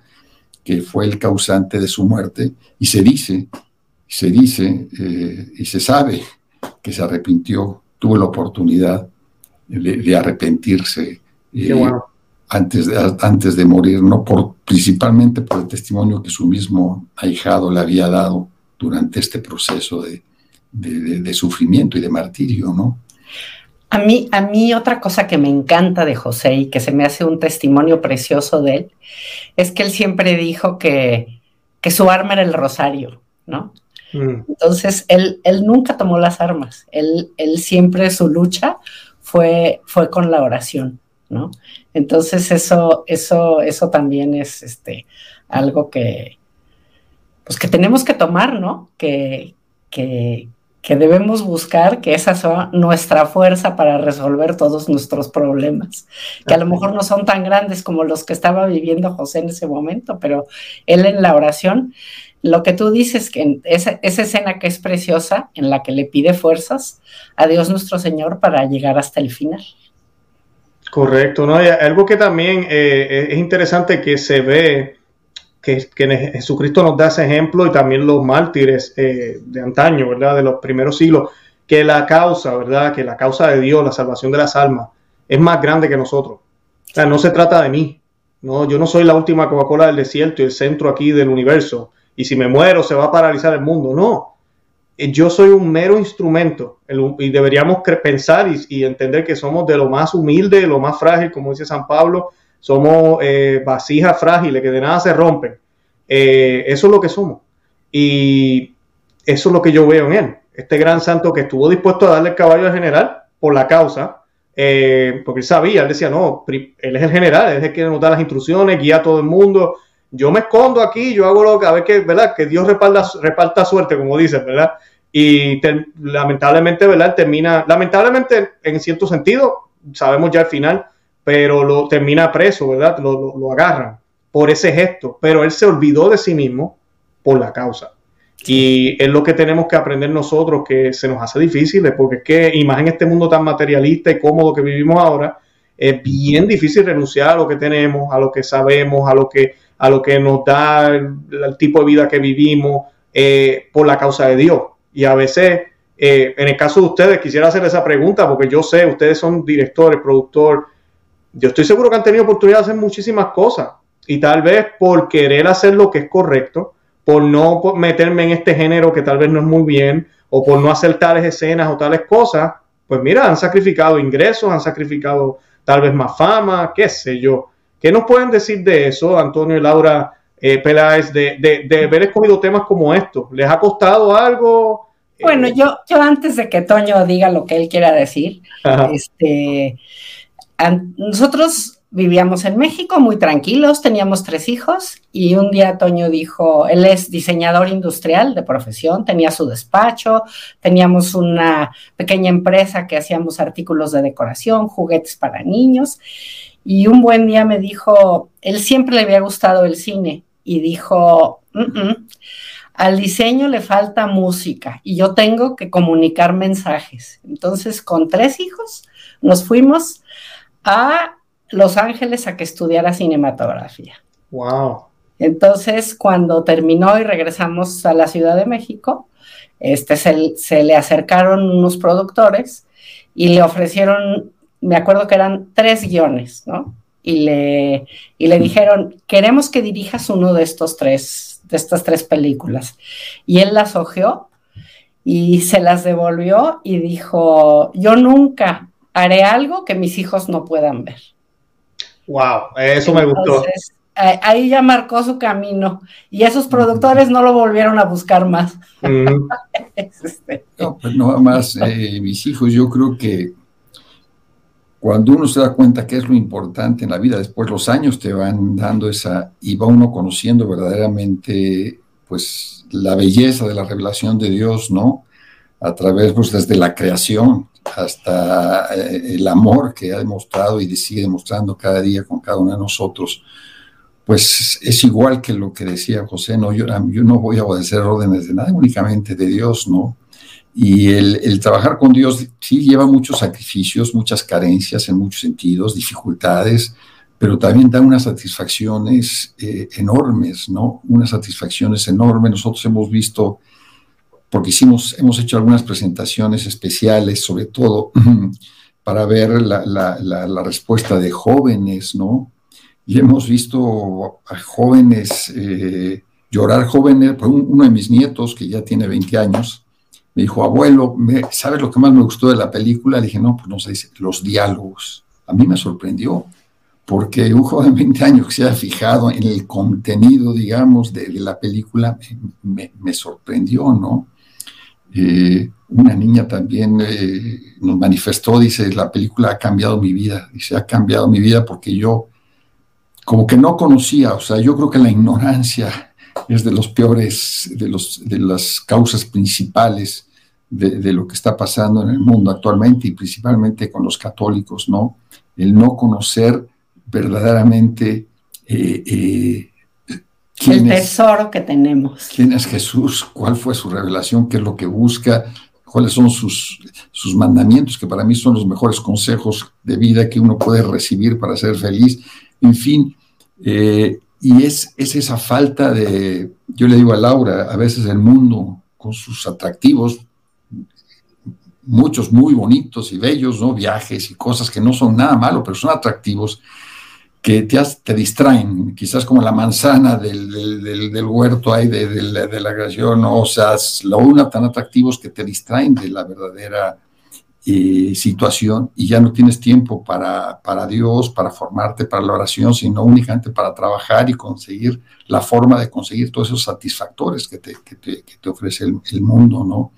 [0.64, 2.54] que fue el causante de su muerte.
[2.80, 3.48] Y se dice
[4.08, 6.22] se dice eh, y se sabe
[6.82, 9.08] que se arrepintió, tuvo la oportunidad
[9.68, 11.22] de, arrepentirse
[11.54, 11.92] eh,
[12.50, 17.72] antes, de, antes de morir, no por, principalmente por el testimonio que su mismo ahijado
[17.72, 18.48] le había dado
[18.80, 20.22] durante este proceso de,
[20.72, 23.00] de sufrimiento y de martirio, ¿no?
[23.90, 27.06] A mí, a mí otra cosa que me encanta de José y que se me
[27.06, 28.92] hace un testimonio precioso de él,
[29.56, 31.40] es que él siempre dijo que,
[31.80, 33.74] que su arma era el rosario, ¿no?
[34.14, 34.42] Mm.
[34.48, 38.78] Entonces, él, él nunca tomó las armas, él, él siempre su lucha
[39.22, 41.52] fue, fue con la oración, ¿no?
[41.94, 45.06] Entonces, eso, eso, eso también es este,
[45.50, 46.38] algo que,
[47.44, 48.90] pues que tenemos que tomar, ¿no?
[48.98, 49.56] Que,
[49.90, 50.48] que,
[50.88, 56.08] que debemos buscar que esa sea nuestra fuerza para resolver todos nuestros problemas,
[56.46, 59.50] que a lo mejor no son tan grandes como los que estaba viviendo José en
[59.50, 60.46] ese momento, pero
[60.86, 61.94] él en la oración
[62.42, 66.34] lo que tú dices, que esa, escena que es preciosa, en la que le pide
[66.34, 67.02] fuerzas
[67.36, 69.64] a Dios nuestro Señor para llegar hasta el final.
[70.92, 71.56] Correcto, ¿no?
[71.56, 74.98] algo que también eh, es interesante que se ve
[75.62, 80.38] que, Jesucristo nos da ese ejemplo y también los mártires eh, de antaño, ¿verdad?
[80.38, 81.32] De los primeros siglos,
[81.66, 82.94] que la causa, ¿verdad?
[82.94, 84.90] Que la causa de Dios, la salvación de las almas,
[85.28, 86.38] es más grande que nosotros.
[86.38, 88.00] O sea, no se trata de mí.
[88.42, 91.92] No, yo no soy la última Coca-Cola del desierto y el centro aquí del universo
[92.18, 93.94] y si me muero se va a paralizar el mundo.
[93.94, 94.36] No,
[94.98, 96.80] eh, yo soy un mero instrumento
[97.20, 101.52] y deberíamos pensar y, entender que somos de lo más humilde, lo más frágil, como
[101.52, 105.58] dice San Pablo, somos eh, vasijas frágiles que de nada se rompen.
[106.08, 107.42] Eh, eso es lo que somos.
[107.92, 108.74] Y
[109.24, 110.36] eso es lo que yo veo en él.
[110.54, 114.24] Este gran santo que estuvo dispuesto a darle el caballo al general por la causa,
[114.56, 118.02] porque él sabía, él decía, no, él es el general, él es el que nos
[118.02, 119.76] da las instrucciones, guía a todo el mundo,
[120.12, 122.34] yo me escondo aquí, yo hago lo que, a ver que, ¿verdad?
[122.36, 124.74] Que Dios reparta, reparta suerte, como dices, ¿verdad?
[125.12, 125.62] Y
[126.02, 127.16] lamentablemente, ¿verdad?
[127.16, 130.86] Termina, lamentablemente, en cierto sentido, sabemos ya al final,
[131.24, 133.00] pero lo termina preso, ¿verdad?
[133.00, 134.00] Lo, agarran
[134.32, 136.78] por ese gesto, pero él se olvidó de sí mismo
[137.24, 137.94] por la causa.
[138.46, 142.24] Y es lo que tenemos que aprender nosotros, que se nos hace difícil, porque es
[142.24, 145.38] que, y más en este mundo tan materialista y cómodo que vivimos ahora,
[145.76, 149.56] es bien difícil renunciar a lo que tenemos, a lo que sabemos, a lo que
[149.78, 154.28] a lo que nos da el, tipo de vida que vivimos eh, por la causa
[154.28, 154.62] de Dios.
[154.94, 155.62] Y a veces,
[155.98, 159.46] eh, en el caso de ustedes, quisiera hacer esa pregunta porque yo sé, ustedes son
[159.46, 160.68] directores, productor,
[161.34, 163.70] yo estoy seguro que han tenido oportunidad de hacer muchísimas cosas
[164.08, 168.56] y tal vez por querer hacer lo que es correcto, por no meterme en este
[168.56, 171.78] género que tal vez no es muy bien, o por no hacer tales escenas o
[171.78, 172.54] tales cosas,
[172.88, 177.50] pues mira, han sacrificado ingresos, han sacrificado tal vez más fama, qué sé yo.
[177.80, 181.38] ¿Qué nos pueden decir de eso, Antonio y Laura eh, Peláez, de,
[181.68, 183.32] de, haber escogido temas como estos?
[183.32, 184.90] ¿Les ha costado algo?
[185.22, 188.42] Bueno, yo, yo antes de que Toño diga lo que él quiera decir,
[188.92, 189.78] este,
[190.98, 196.86] nosotros vivíamos en México muy tranquilos, teníamos tres hijos y un día Toño dijo, él
[196.86, 200.24] es diseñador industrial de profesión, tenía su despacho,
[200.60, 206.00] teníamos una pequeña empresa que hacíamos artículos de decoración, juguetes para niños
[206.70, 211.40] y un buen día me dijo, él siempre le había gustado el cine y dijo,
[212.74, 217.22] al diseño le falta música y yo tengo que comunicar mensajes.
[217.26, 218.84] Entonces, con tres hijos,
[219.22, 220.04] nos fuimos
[220.66, 221.16] a
[221.52, 224.04] los Ángeles a que estudiara cinematografía.
[224.32, 224.88] Wow.
[225.20, 229.08] Entonces, cuando terminó y regresamos a la Ciudad de México,
[229.62, 232.68] este, se, le acercaron unos productores
[233.16, 236.74] y le ofrecieron, me acuerdo que eran tres guiones, ¿no?
[237.04, 242.04] Y le, y le dijeron, queremos que dirijas uno de estos tres, de estas tres
[242.04, 242.78] películas.
[243.26, 244.30] Y él las ojeó
[245.06, 250.84] y se las devolvió y dijo, yo nunca haré algo que mis hijos no puedan
[250.84, 251.00] ver.
[252.08, 253.46] Wow, eso me gustó.
[253.96, 258.58] ahí ya marcó su camino y esos productores no lo volvieron a buscar más.
[259.76, 260.44] Este.
[260.58, 263.32] No, pues no más, eh, mis hijos, yo creo que
[264.80, 268.00] cuando uno se da cuenta que es lo importante en la vida, después los años
[268.00, 274.18] te van dando esa, y va uno conociendo verdaderamente, pues, la belleza de la revelación
[274.18, 275.06] de Dios, ¿no?
[275.60, 281.02] A través, pues, desde la creación, hasta eh, el amor que ha demostrado y sigue
[281.02, 283.24] demostrando cada día con cada uno de nosotros,
[284.06, 287.82] pues es igual que lo que decía José, no, yo, yo no voy a obedecer
[287.82, 289.98] órdenes de nada, únicamente de Dios, ¿no?
[290.60, 296.74] Y el, trabajar con Dios sí lleva muchos sacrificios, muchas carencias en muchos sentidos, dificultades,
[297.20, 300.82] pero también da unas satisfacciones eh, enormes, ¿no?
[300.88, 302.32] Unas satisfacciones enormes.
[302.32, 303.38] Nosotros hemos visto
[304.32, 307.92] porque hicimos, hemos hecho algunas presentaciones especiales, sobre todo
[308.84, 312.32] para ver la, respuesta de jóvenes, ¿no?
[312.84, 318.88] Y hemos visto a jóvenes eh, llorar, jóvenes, uno de mis nietos, que ya tiene
[318.88, 319.67] 20 años,
[320.18, 320.98] me dijo, abuelo,
[321.30, 322.98] ¿sabes lo que más me gustó de la película?
[322.98, 325.04] Le dije, no, pues no sé, los diálogos.
[325.28, 326.26] A mí me sorprendió,
[326.86, 331.08] porque un joven de 20 años que se haya fijado en el contenido, digamos, de,
[331.20, 332.00] la película,
[332.42, 334.08] me, sorprendió, ¿no?
[334.92, 340.58] Eh, una niña también eh, nos manifestó, dice, la película ha cambiado mi vida, dice,
[340.58, 342.08] ha cambiado mi vida porque yo
[343.06, 345.94] como que no conocía, o sea, yo creo que la ignorancia
[346.28, 350.07] es de los peores, de, los, de las causas principales
[350.50, 354.98] de, lo que está pasando en el mundo actualmente y principalmente con los católicos, ¿no?
[355.36, 356.48] El no conocer
[356.86, 358.08] verdaderamente
[358.46, 359.52] eh,
[360.46, 362.10] el tesoro que tenemos.
[362.16, 363.04] ¿Quién es Jesús?
[363.04, 364.30] ¿Cuál fue su revelación?
[364.30, 365.26] ¿Qué es lo que busca?
[365.66, 366.60] ¿Cuáles son sus,
[366.92, 367.78] sus mandamientos?
[367.78, 371.56] Que para mí son los mejores consejos de vida que uno puede recibir para ser
[371.56, 372.00] feliz.
[372.40, 372.96] En fin,
[373.44, 378.00] eh, y es, es esa falta de, yo le digo a Laura, a veces el
[378.00, 380.00] mundo con sus atractivos,
[381.68, 383.54] muchos muy bonitos y bellos, ¿no?
[383.54, 386.42] Viajes y cosas que no son nada malo, pero son atractivos
[387.22, 390.32] que te, te, distraen, quizás como la manzana del,
[390.64, 392.02] del, huerto ahí de,
[392.40, 396.78] la creación, o sea, lo una tan atractivos que te distraen de la verdadera
[397.46, 402.54] eh, situación y ya no tienes tiempo para, para Dios, para formarte, para la oración,
[402.54, 407.56] sino únicamente para trabajar y conseguir la forma de conseguir todos esos satisfactores que te,
[407.64, 409.72] que te, que te ofrece el, el, mundo, ¿no?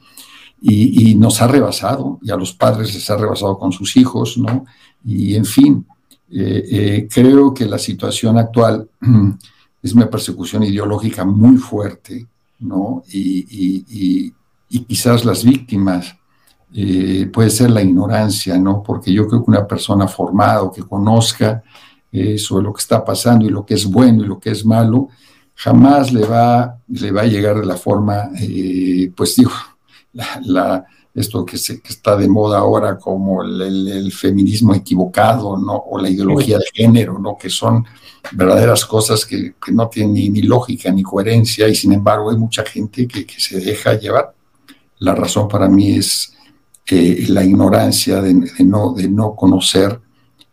[0.62, 4.38] Y, y nos ha rebasado, y a los padres les ha rebasado con sus hijos,
[4.38, 4.66] ¿no?
[5.06, 5.86] Y en fin,
[6.32, 8.88] eh, eh, creo que la situación actual
[9.82, 12.28] es una persecución ideológica muy fuerte,
[12.60, 13.04] ¿no?
[13.12, 14.34] Y,
[14.88, 16.16] quizás las víctimas
[16.76, 18.84] eh, puede ser la ignorancia, ¿no?
[18.84, 21.64] Porque yo creo que una persona formada o que conozca
[22.38, 25.10] sobre lo que está pasando y lo que es bueno y lo que es malo,
[25.54, 28.32] jamás le va, le va a llegar de la forma,
[29.16, 29.52] pues digo,
[30.44, 35.76] la esto que, se, que está de moda ahora como el, feminismo equivocado, ¿no?
[35.76, 37.38] O la ideología de género, ¿no?
[37.38, 37.86] Que son
[38.32, 43.08] verdaderas cosas que, no tienen ni, lógica ni coherencia y sin embargo hay mucha gente
[43.08, 44.34] que, se deja llevar.
[45.00, 46.34] La razón para mí es
[46.90, 50.00] eh, la ignorancia de, no, de no conocer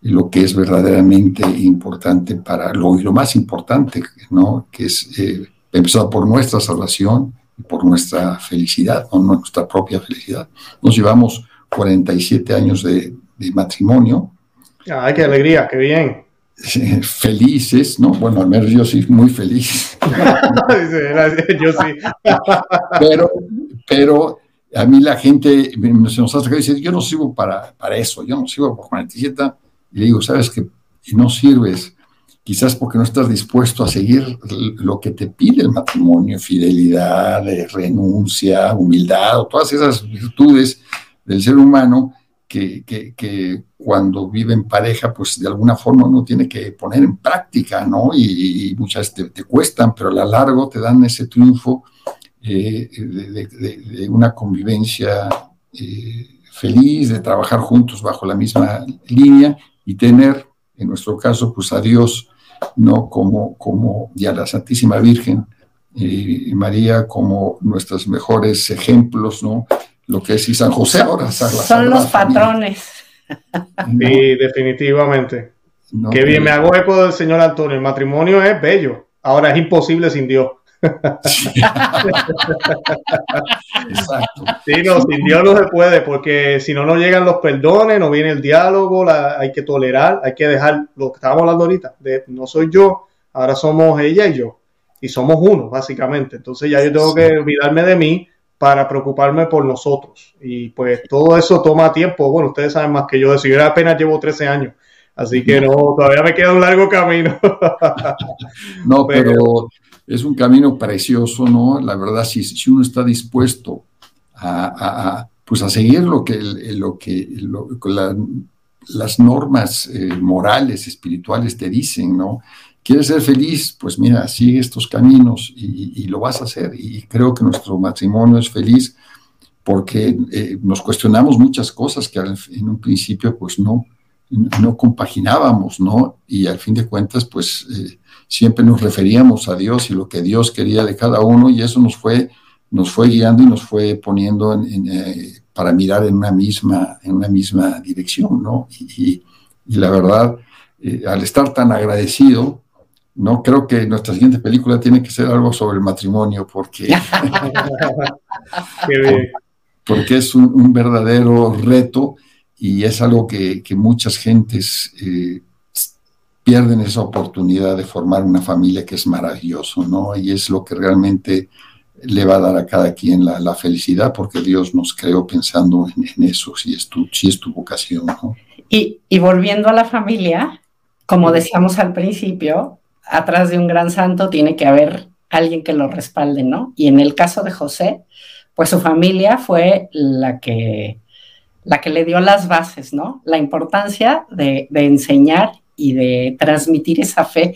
[0.02, 4.68] lo que es verdaderamente importante para lo, y lo más importante, ¿no?
[4.70, 7.34] Que es eh, empezando por nuestra salvación
[7.68, 10.48] por nuestra felicidad, o nuestra propia felicidad.
[10.82, 13.14] Nos llevamos 47 años de,
[13.52, 14.30] matrimonio.
[14.90, 16.24] ¡Ay, qué alegría, qué bien!
[17.02, 18.10] Felices, ¿no?
[18.10, 19.98] Bueno, al menos yo soy muy feliz.
[21.60, 21.98] yo sí.
[22.98, 23.30] pero,
[23.86, 24.38] pero
[24.74, 25.70] a mí la gente
[26.08, 28.88] se nos hace que dice, yo no sirvo para, para eso, yo no sirvo por
[28.88, 29.42] 47.
[29.92, 30.66] Y le digo, ¿sabes que
[31.12, 31.95] No sirves
[32.46, 34.38] quizás porque no estás dispuesto a seguir
[34.76, 40.80] lo que te pide el matrimonio, fidelidad, renuncia, humildad, o todas esas virtudes
[41.24, 42.14] del ser humano
[42.46, 47.84] que, cuando vive en pareja, pues de alguna forma uno tiene que poner en práctica,
[47.84, 48.10] ¿no?
[48.14, 51.82] Y, muchas te, te, cuestan, pero a lo largo te dan ese triunfo
[52.42, 55.28] eh, de, una convivencia
[55.72, 61.72] eh, feliz, de trabajar juntos bajo la misma línea y tener, en nuestro caso, pues
[61.72, 62.28] a Dios
[62.76, 63.08] ¿no?
[63.08, 65.46] Como, como y a la Santísima Virgen
[65.94, 69.66] y María como nuestros mejores ejemplos, ¿no?
[70.06, 71.30] Lo que es y San José ahora.
[71.32, 72.78] Son los patrones.
[73.98, 75.52] Sí, definitivamente.
[76.10, 77.76] Qué bien, me hago eco del señor Antonio.
[77.76, 79.08] El matrimonio es bello.
[79.22, 80.48] Ahora es imposible sin Dios.
[83.88, 84.44] Exacto.
[84.64, 88.10] Sí, no, sin Dios no se puede, porque si no, no llegan los perdones, no
[88.10, 92.24] viene el diálogo, hay que tolerar, hay que dejar lo que estábamos hablando ahorita, de
[92.28, 94.58] no soy yo, ahora somos ella y yo,
[95.00, 96.36] y somos uno, básicamente.
[96.36, 100.34] Entonces ya yo tengo que olvidarme de mí para preocuparme por nosotros.
[100.40, 102.30] Y pues todo eso toma tiempo.
[102.30, 104.74] Bueno, ustedes saben más que yo, si yo apenas llevo 13 años.
[105.16, 107.38] Así que no, todavía me queda un largo camino.
[108.84, 109.70] no, pero
[110.06, 111.80] es un camino precioso, ¿no?
[111.80, 113.82] La verdad, si, si uno está dispuesto
[114.34, 117.40] a, pues a seguir lo que, lo que
[118.88, 122.40] las normas eh, morales, espirituales te dicen, ¿no?
[122.82, 123.72] ¿Quieres ser feliz?
[123.72, 126.72] Pues mira, sigue estos caminos y, lo vas a hacer.
[126.74, 128.94] Y creo que nuestro matrimonio es feliz
[129.64, 133.86] porque eh, nos cuestionamos muchas cosas que en un principio pues no,
[134.30, 136.18] no compaginábamos, ¿no?
[136.26, 137.66] Y al fin de cuentas pues...
[137.70, 137.98] Eh,
[138.28, 141.80] siempre nos referíamos a Dios y lo que Dios quería de cada uno y eso
[141.80, 142.30] nos fue,
[142.70, 147.28] nos fue guiando y nos fue poniendo eh, para mirar en una misma, en una
[147.28, 148.68] misma dirección, ¿no?
[148.78, 149.22] Y,
[149.68, 150.36] la verdad,
[150.80, 152.62] eh, al estar tan agradecido,
[153.16, 156.86] no creo que nuestra siguiente película tiene que ser algo sobre el matrimonio porque,
[159.84, 162.16] porque es un, verdadero reto
[162.58, 165.42] y es algo que, muchas gentes eh,
[166.42, 170.16] pierden esa oportunidad de formar una familia que es maravilloso, ¿no?
[170.16, 171.48] Y es lo que realmente
[172.02, 176.22] le va a dar a cada quien la, felicidad, porque Dios nos creó pensando en,
[176.22, 178.36] eso, si es, tu, si es tu vocación, ¿no?
[178.68, 180.60] Y, y volviendo a la familia,
[181.04, 185.88] como decíamos al principio, atrás de un gran santo tiene que haber alguien que lo
[185.88, 186.72] respalde, ¿no?
[186.76, 188.02] Y en el caso de José,
[188.54, 191.00] pues su familia fue la que,
[191.66, 193.20] la que le dio las bases, ¿no?
[193.24, 197.54] La importancia de, de enseñar y de transmitir esa fe.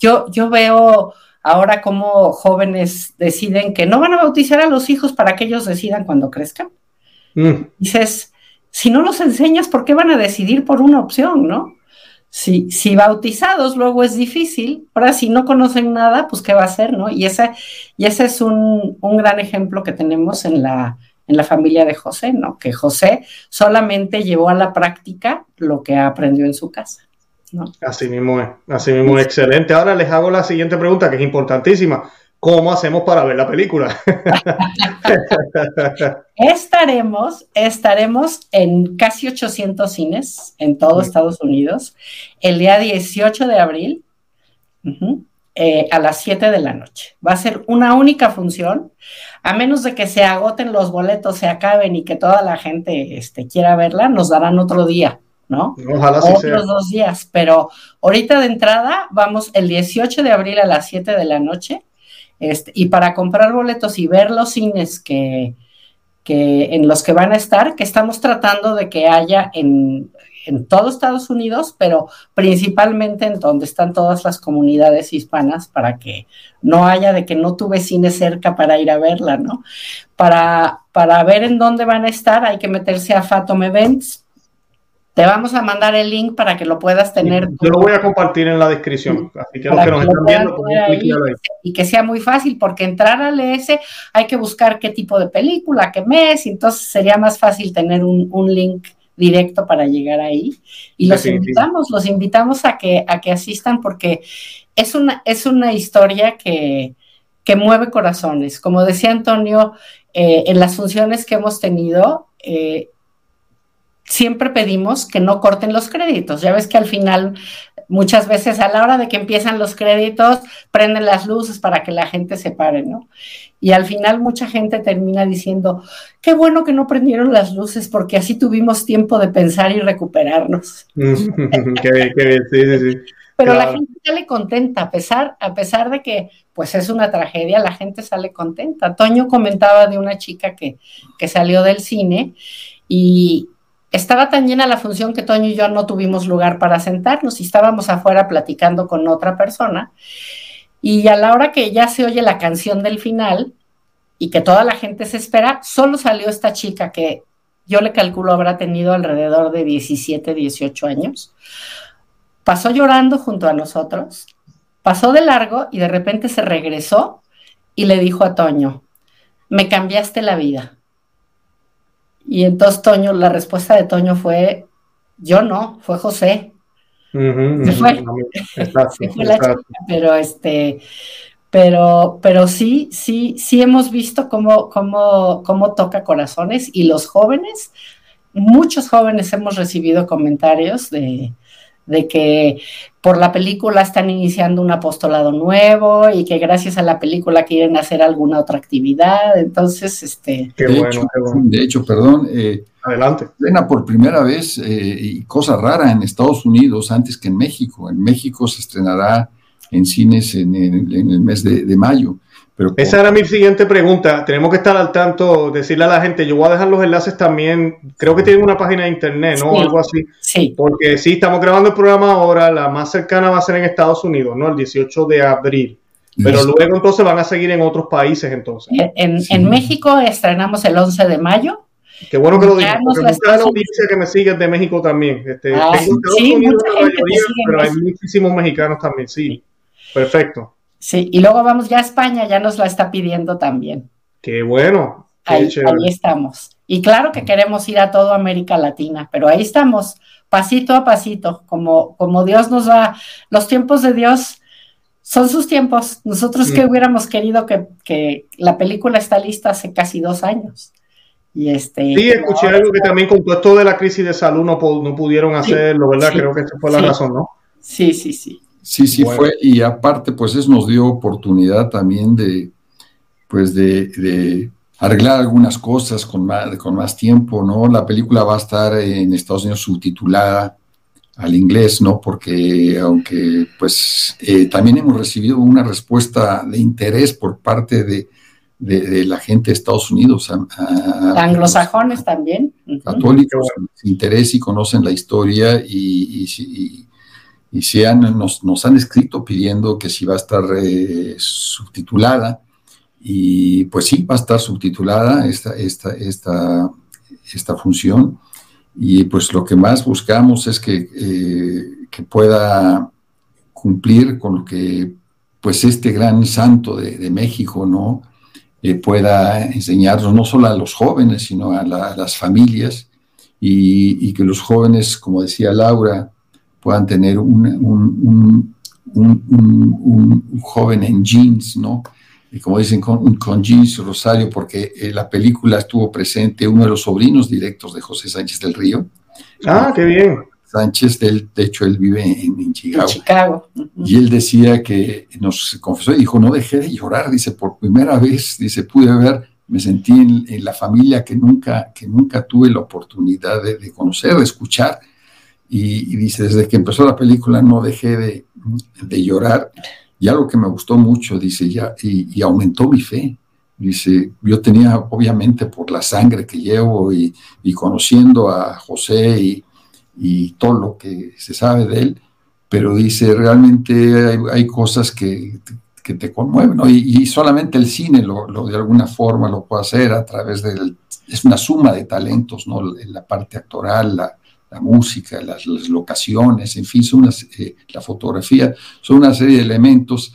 [0.00, 5.12] Yo, yo veo ahora cómo jóvenes deciden que no van a bautizar a los hijos
[5.12, 6.70] para que ellos decidan cuando crezcan.
[7.34, 7.66] Mm.
[7.78, 8.32] Dices,
[8.70, 11.74] si no los enseñas, ¿por qué van a decidir por una opción, no?
[12.30, 16.66] Si, si bautizados luego es difícil, ahora si no conocen nada, pues qué va a
[16.66, 17.08] hacer, ¿no?
[17.08, 17.52] Y ese,
[17.96, 20.98] y ese es un, un gran ejemplo que tenemos en la,
[21.28, 22.58] en la familia de José, ¿no?
[22.58, 27.02] Que José solamente llevó a la práctica lo que aprendió en su casa.
[27.80, 29.74] Así mismo es, así mismo es excelente.
[29.74, 32.10] Ahora les hago la siguiente pregunta que es importantísima.
[32.40, 33.96] ¿Cómo hacemos para ver la película?
[36.36, 41.96] estaremos, estaremos en casi 800 cines en todo Estados Unidos
[42.40, 44.04] el día 18 de abril
[45.60, 47.16] eh, a las 7 de la noche.
[47.26, 48.92] Va a ser una única función,
[49.42, 53.18] a menos de que se agoten los boletos, se acaben y que toda la gente
[53.18, 55.18] este, quiera verla, nos darán otro día.
[55.48, 55.74] ¿no?
[55.92, 60.86] Ojalá Otros dos días, pero ahorita de entrada vamos el 18 de abril a las
[60.86, 61.82] 7 de la noche.
[62.38, 65.56] Este, y para comprar boletos y ver los cines que,
[66.22, 70.12] que, en los que van a estar, que estamos tratando de que haya en,
[70.50, 76.26] en todo Estados Unidos, pero principalmente en donde están todas las comunidades hispanas, para que
[76.62, 79.62] no haya de que no tuve cine cerca para ir a verla, ¿no?
[80.16, 84.24] Para, para ver en dónde van a estar, hay que meterse a Fathom Events,
[85.18, 87.48] te vamos a mandar el link para que lo puedas tener.
[87.60, 89.32] Yo lo voy a compartir en la descripción.
[89.34, 93.20] Así que los que nos están viendo, pues, Y que sea muy fácil, porque entrar
[93.20, 93.80] al ES
[94.12, 98.54] hay que buscar qué tipo de película, qué mes, entonces sería más fácil tener un,
[98.54, 98.86] link
[99.18, 100.54] directo para llegar ahí.
[100.96, 104.22] Y los invitamos, los invitamos a que, a que asistan porque
[104.76, 106.94] es una, es una historia que,
[107.44, 108.60] que mueve corazones.
[108.60, 109.74] Como decía Antonio,
[110.14, 112.88] eh, en las funciones que hemos tenido, eh,
[114.04, 116.40] siempre pedimos que no corten los créditos.
[116.40, 117.34] Ya ves que al final,
[117.88, 121.90] muchas veces a la hora de que empiezan los créditos, prenden las luces para que
[121.90, 123.08] la gente se pare, ¿no?
[123.60, 125.82] Y al final mucha gente termina diciendo,
[126.20, 130.86] qué bueno que no prendieron las luces porque así tuvimos tiempo de pensar y recuperarnos.
[130.94, 132.98] qué bien, qué bien, sí, sí, sí.
[133.36, 137.60] Pero la gente sale contenta, a pesar, a pesar de que pues es una tragedia,
[137.60, 138.96] la gente sale contenta.
[138.96, 140.76] Toño comentaba de una chica que,
[141.16, 142.34] que salió del cine
[142.88, 143.48] y,
[143.90, 147.44] estaba tan llena la función que Toño y yo no tuvimos lugar para sentarnos y
[147.44, 149.92] estábamos afuera platicando con otra persona.
[150.82, 153.54] Y a la hora que ya se oye la canción del final
[154.18, 157.22] y que toda la gente se espera, solo salió esta chica que
[157.66, 161.34] yo le calculo habrá tenido alrededor de 17, 18 años.
[162.44, 164.26] Pasó llorando junto a nosotros,
[164.82, 167.22] pasó de largo y de repente se regresó
[167.74, 168.82] y le dijo a Toño,
[169.50, 170.77] me cambiaste la vida.
[172.28, 174.66] Y entonces Toño, la respuesta de Toño fue,
[175.16, 176.52] yo no, fue José.
[177.12, 178.04] se fue,
[178.74, 179.56] la chica,
[179.88, 180.80] pero este,
[181.48, 187.72] pero, pero sí, sí, sí hemos visto cómo, cómo, cómo toca corazones y los jóvenes,
[188.34, 191.32] muchos jóvenes hemos recibido comentarios de,
[191.88, 192.60] de que
[193.00, 197.76] por la película están iniciando un apostolado nuevo y que gracias a la película quieren
[197.76, 199.38] hacer alguna otra actividad.
[199.38, 200.52] Entonces, este...
[200.56, 201.42] Qué de, bueno, hecho, qué bueno.
[201.44, 202.28] de hecho, perdón.
[202.30, 203.24] Eh, Adelante.
[203.24, 207.90] Estrena por primera vez, eh, y cosa rara, en Estados Unidos antes que en México.
[207.90, 209.30] En México se estrenará
[209.70, 212.16] en cines en, el mes de mayo.
[212.76, 214.24] Esa era mi siguiente pregunta.
[214.24, 217.16] Tenemos que estar al tanto, decirle a la gente, yo voy a dejar los enlaces
[217.16, 219.60] también, creo que tienen una página de internet, ¿no?
[219.60, 220.04] Algo así.
[220.20, 220.54] Sí.
[220.56, 224.02] Porque sí, estamos grabando el programa ahora, la más cercana va a ser en Estados
[224.02, 224.48] Unidos, ¿no?
[224.48, 225.78] El 18 de abril.
[226.20, 228.76] Pero luego entonces van a seguir en otros países entonces.
[228.96, 231.60] En, México estrenamos el 11 de mayo.
[232.10, 235.22] Qué bueno que lo digas, porque muchas noticias que me siguen de México también.
[235.26, 239.42] Este, ah, tengo Estados Unidos, la mayoría, pero hay muchísimos mexicanos también, sí.
[239.94, 240.54] Perfecto.
[240.78, 243.90] Sí, y luego vamos ya a España, ya nos la está pidiendo también.
[244.20, 245.06] Qué bueno.
[245.24, 245.48] ahí,
[245.86, 246.56] estamos.
[246.66, 249.96] Y claro que queremos ir a toda América Latina, pero ahí estamos,
[250.28, 252.96] pasito a pasito, como, como Dios nos va.
[253.30, 254.40] Los tiempos de Dios
[255.02, 256.00] son sus tiempos.
[256.04, 256.70] Nosotros que mm.
[256.70, 260.72] hubiéramos querido que, la película está lista hace casi dos años.
[261.34, 264.44] Y este, sí, escuché algo que también con todo esto de la crisis de salud
[264.44, 266.12] no, no pudieron hacerlo, ¿verdad?
[266.12, 267.30] Creo que esa fue la razón, ¿no?
[267.60, 268.40] Sí, sí, sí.
[268.68, 272.50] Sí, sí fue, y aparte, pues eso nos dio oportunidad también de,
[273.26, 277.66] pues de, arreglar algunas cosas con más, con más tiempo, ¿no?
[277.66, 280.54] La película va a estar en Estados Unidos subtitulada
[281.16, 281.98] al inglés, ¿no?
[281.98, 288.06] Porque aunque, pues, eh, también hemos recibido una respuesta de interés por parte de,
[288.60, 290.30] la gente de Estados Unidos.
[291.16, 292.52] Anglosajones también.
[292.84, 293.48] Católicos,
[293.82, 296.87] interés y conocen la historia y, y y
[297.52, 302.40] si nos, nos, han escrito pidiendo que si va a estar eh, subtitulada,
[303.00, 306.70] y pues sí, va a estar subtitulada esta, esta, esta,
[307.32, 308.18] esta función,
[308.76, 312.90] y pues lo que más buscamos es que, eh, que pueda
[313.52, 314.92] cumplir con lo que
[315.40, 318.02] pues este gran santo de, México, ¿no?
[318.60, 322.88] Eh, pueda enseñarnos no solo a los jóvenes, sino a, las familias,
[323.40, 326.10] y, y, que los jóvenes, como decía Laura,
[326.60, 328.54] puedan tener un, un,
[328.94, 331.82] un, joven en jeans, ¿no?
[332.30, 336.70] Y como dicen, con, con jeans Rosario, porque en la película estuvo presente uno de
[336.70, 338.86] los sobrinos directos de José Sánchez del Río.
[339.46, 340.18] Ah, qué bien.
[340.44, 342.88] Sánchez, del, de hecho, él vive en, Chicago.
[342.88, 343.50] Chicago.
[343.76, 347.98] Y él decía que nos confesó y dijo, no dejé de llorar, dice, por primera
[347.98, 352.60] vez, dice, pude ver, me sentí en, la familia que nunca, que nunca tuve la
[352.60, 354.78] oportunidad de, de conocer, de escuchar,
[355.48, 358.26] y, dice, desde que empezó la película no dejé de,
[358.82, 359.50] de llorar.
[359.98, 363.16] Y algo que me gustó mucho, dice, ya, y, aumentó mi fe.
[363.56, 369.44] Dice, yo tenía, obviamente, por la sangre que llevo y, y conociendo a José y,
[369.96, 372.00] y, todo lo que se sabe de él,
[372.48, 375.40] pero dice, realmente hay, hay cosas que,
[375.82, 376.68] que, te conmueven, ¿no?
[376.68, 380.76] y, solamente el cine lo, lo, de alguna forma lo puede hacer a través del,
[381.08, 382.60] es una suma de talentos, ¿no?
[382.60, 384.17] La parte actoral, la,
[384.50, 390.12] la música, las, locaciones, en fin, son eh, la fotografía, son una serie de elementos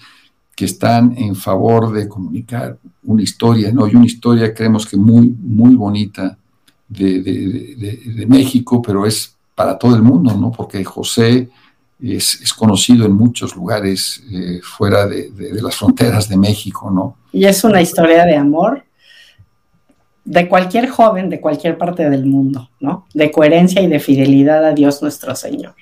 [0.55, 3.87] que están en favor de comunicar una historia, ¿no?
[3.87, 6.37] Y una historia creemos que muy, muy bonita
[6.87, 10.51] de, México, pero es para todo el mundo, ¿no?
[10.51, 11.49] Porque José
[11.99, 15.31] es, conocido en muchos lugares eh, fuera de,
[15.61, 17.17] las fronteras de México, ¿no?
[17.31, 18.83] Y es una historia de amor
[20.25, 23.07] de cualquier joven de cualquier parte del mundo, ¿no?
[23.13, 25.73] De coherencia y de fidelidad a Dios nuestro Señor.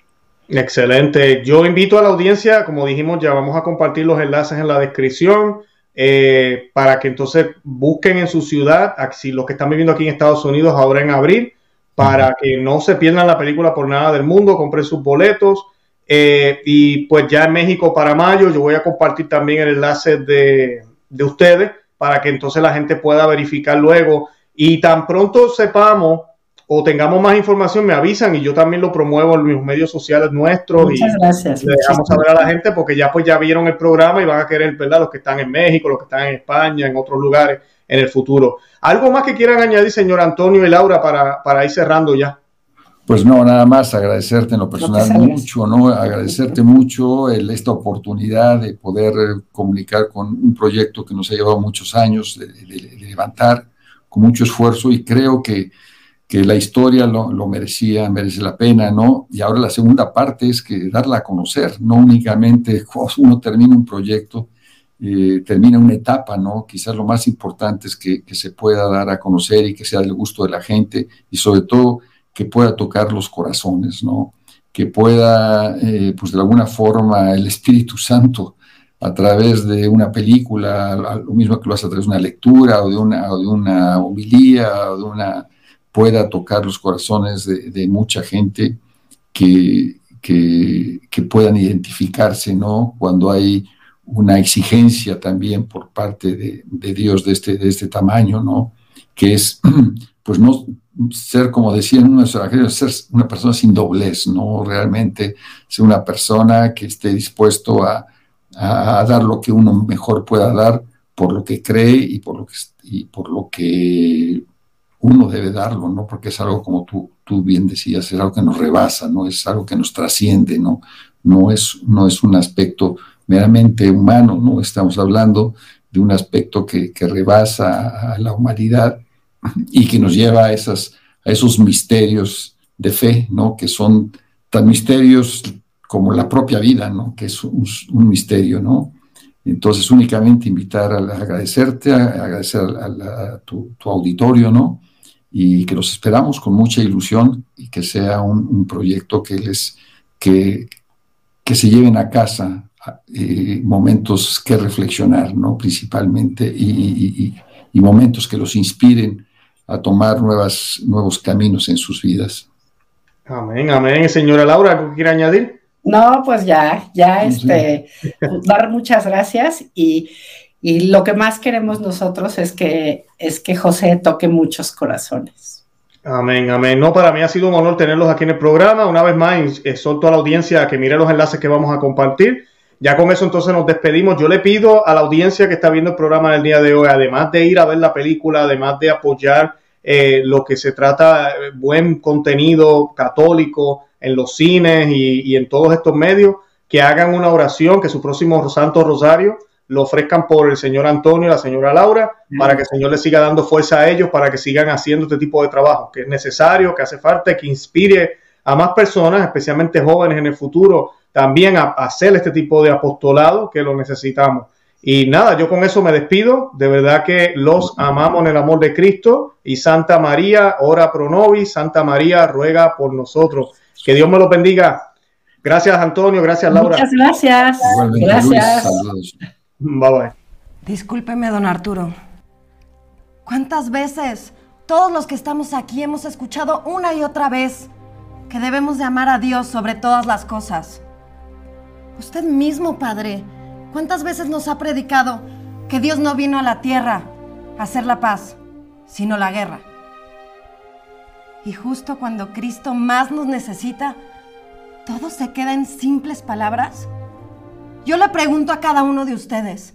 [0.50, 1.44] Excelente.
[1.46, 4.80] Yo invito a la audiencia, como dijimos, ya vamos a compartir los enlaces en la
[4.80, 5.62] descripción.
[5.94, 10.14] Eh, para que entonces busquen en su ciudad, si los que están viviendo aquí en
[10.14, 11.54] Estados Unidos ahora en abril,
[11.94, 15.66] para que no se pierdan la película por nada del mundo, compren sus boletos.
[16.08, 20.18] Eh, y pues ya en México para mayo yo voy a compartir también el enlace
[20.18, 21.72] de, de ustedes
[22.02, 24.30] para que entonces la gente pueda verificar luego.
[24.56, 26.22] Y tan pronto sepamos
[26.66, 30.32] o tengamos más información, me avisan y yo también lo promuevo en los medios sociales
[30.32, 30.86] nuestros.
[30.86, 31.64] Muchas y gracias.
[31.64, 34.40] Le dejamos saber a la gente porque ya pues ya vieron el programa y van
[34.40, 35.02] a querer, ¿verdad?
[35.02, 38.10] Los que están en México, los que están en España, en otros lugares en el
[38.10, 38.58] futuro.
[38.82, 42.36] ¿Algo más que quieran añadir, señor Antonio y Laura, para, para ir cerrando ya?
[43.12, 45.90] Pues no, nada más agradecerte en lo personal mucho, ¿no?
[45.90, 51.34] Agradecerte mucho el, esta oportunidad de poder eh, comunicar con un proyecto que nos ha
[51.34, 52.48] llevado muchos años de,
[53.02, 53.70] levantar
[54.08, 55.72] con mucho esfuerzo y creo que,
[56.26, 59.28] que la historia lo, lo, merecía, merece la pena, ¿no?
[59.30, 62.86] Y ahora la segunda parte es que darla a conocer, no únicamente
[63.18, 64.48] uno termina un proyecto,
[65.02, 66.66] eh, termina una etapa, ¿no?
[66.66, 70.00] Quizás lo más importante es que, que se pueda dar a conocer y que sea
[70.00, 72.00] del gusto de la gente y sobre todo
[72.34, 74.34] que pueda tocar los corazones, ¿no?
[74.72, 78.56] Que pueda, eh, pues de alguna forma, el Espíritu Santo,
[79.02, 82.84] a través de una película, lo mismo que lo hace a través de una lectura
[82.84, 85.48] o de una, de una homilía, o de una,
[85.92, 88.78] pueda tocar los corazones de, mucha gente
[89.34, 92.96] que, que, que, puedan identificarse, ¿no?
[93.00, 93.66] Cuando hay
[94.06, 98.74] una exigencia también por parte de, de Dios de este, de este tamaño, ¿no?
[99.16, 99.60] Que es,
[100.24, 100.66] pues no,
[101.12, 105.36] ser, como decían en uno de ser una persona sin doblez, no realmente
[105.68, 108.06] ser una persona que esté dispuesto a,
[108.54, 110.84] dar lo que uno mejor pueda dar
[111.16, 114.44] por lo que cree y por lo que, y por lo que
[115.00, 116.06] uno debe darlo, ¿no?
[116.06, 119.26] Porque es algo como tú, tú bien decías, es algo que nos rebasa, ¿no?
[119.26, 120.82] Es algo que nos trasciende, ¿no?
[121.24, 124.60] No es, no es un aspecto meramente humano, ¿no?
[124.60, 125.56] Estamos hablando
[125.90, 129.00] de un aspecto que, que rebasa a la humanidad
[129.72, 130.94] y que nos lleva a, esas,
[131.26, 133.56] a esos misterios de fe, ¿no?
[133.56, 134.12] Que son
[134.50, 135.44] tan misterios
[135.88, 137.14] como la propia vida, ¿no?
[137.16, 137.66] Que es un,
[138.08, 138.94] misterio, ¿no?
[139.44, 144.82] Entonces, únicamente invitar a, agradecerte, a, agradecer a, tu, auditorio, ¿no?
[145.32, 149.78] Y que los esperamos con mucha ilusión y que sea un, proyecto que les,
[150.20, 150.68] que,
[151.44, 152.70] que se lleven a casa
[153.14, 155.58] eh, momentos que reflexionar, ¿no?
[155.58, 157.36] Principalmente, y,
[157.74, 159.26] y momentos que los inspiren
[159.72, 162.50] a tomar nuevas, nuevos caminos en sus vidas.
[163.26, 164.10] Amén, amén.
[164.10, 165.62] Señora Laura, ¿algo quiere añadir?
[165.84, 167.88] No, pues ya, ya, este,
[168.44, 170.12] dar muchas gracias y,
[170.62, 175.66] y, lo que más queremos nosotros es que, es que José toque muchos corazones.
[176.04, 176.80] Amén, amén.
[176.80, 178.86] No, para mí ha sido un honor tenerlos aquí en el programa.
[178.86, 181.80] Una vez más, exhorto a la audiencia a que mire los enlaces que vamos a
[181.80, 182.46] compartir.
[182.80, 184.20] Ya con eso entonces nos despedimos.
[184.20, 186.88] Yo le pido a la audiencia que está viendo el programa del día de hoy,
[186.90, 191.32] además de ir a ver la película, además de apoyar eh, lo que se trata,
[191.32, 196.36] eh, buen contenido católico en los cines y, en todos estos medios,
[196.68, 201.28] que hagan una oración, que su próximo Santo Rosario lo ofrezcan por el señor Antonio
[201.28, 204.30] y la señora Laura, para que el Señor les siga dando fuerza a ellos, para
[204.30, 208.18] que sigan haciendo este tipo de trabajo, que es necesario, que hace falta, que inspire
[208.44, 213.50] a más personas, especialmente jóvenes en el futuro, también a hacer este tipo de apostolado
[213.50, 214.48] que lo necesitamos.
[214.84, 216.52] Y nada, yo con eso me despido.
[216.54, 219.36] De verdad que los amamos en el amor de Cristo.
[219.44, 221.54] Y Santa María, ora pro nobis.
[221.54, 223.52] Santa María, ruega por nosotros.
[223.86, 224.94] Que Dios me lo bendiga.
[225.44, 226.22] Gracias, Antonio.
[226.24, 226.78] Gracias, Laura.
[226.78, 227.60] Muchas gracias.
[228.00, 228.68] gracias.
[229.60, 230.12] Bye bye.
[230.66, 231.94] Discúlpeme, don Arturo.
[233.24, 234.34] ¿Cuántas veces
[234.66, 237.70] todos los que estamos aquí hemos escuchado una y otra vez
[238.30, 240.82] que debemos de amar a Dios sobre todas las cosas?
[242.00, 243.24] Usted mismo, Padre
[243.72, 245.22] ¿Cuántas veces nos ha predicado
[245.70, 247.04] que Dios no vino a la tierra
[247.58, 248.36] a hacer la paz,
[248.86, 249.62] sino la guerra?
[251.46, 253.96] Y justo cuando Cristo más nos necesita,
[254.86, 256.88] ¿todo se queda en simples palabras?
[257.86, 259.74] Yo le pregunto a cada uno de ustedes,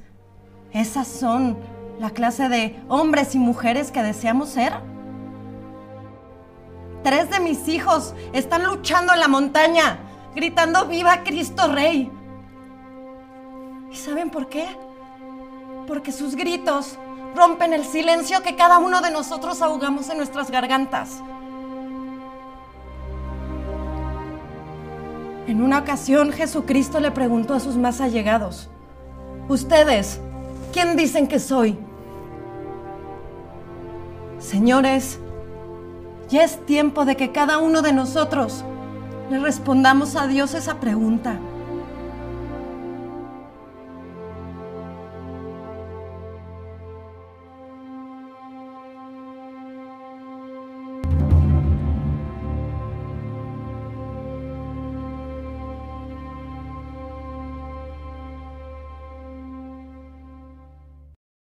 [0.72, 1.56] ¿esas son
[1.98, 4.74] la clase de hombres y mujeres que deseamos ser?
[7.02, 9.98] Tres de mis hijos están luchando en la montaña,
[10.34, 12.12] gritando viva Cristo Rey.
[13.90, 14.66] ¿Y saben por qué?
[15.86, 16.98] Porque sus gritos
[17.34, 21.20] rompen el silencio que cada uno de nosotros ahogamos en nuestras gargantas.
[25.46, 28.68] En una ocasión Jesucristo le preguntó a sus más allegados,
[29.48, 30.20] Ustedes,
[30.72, 31.78] ¿quién dicen que soy?
[34.40, 35.20] Señores,
[36.28, 38.64] ya es tiempo de que cada uno de nosotros
[39.30, 41.38] le respondamos a Dios esa pregunta.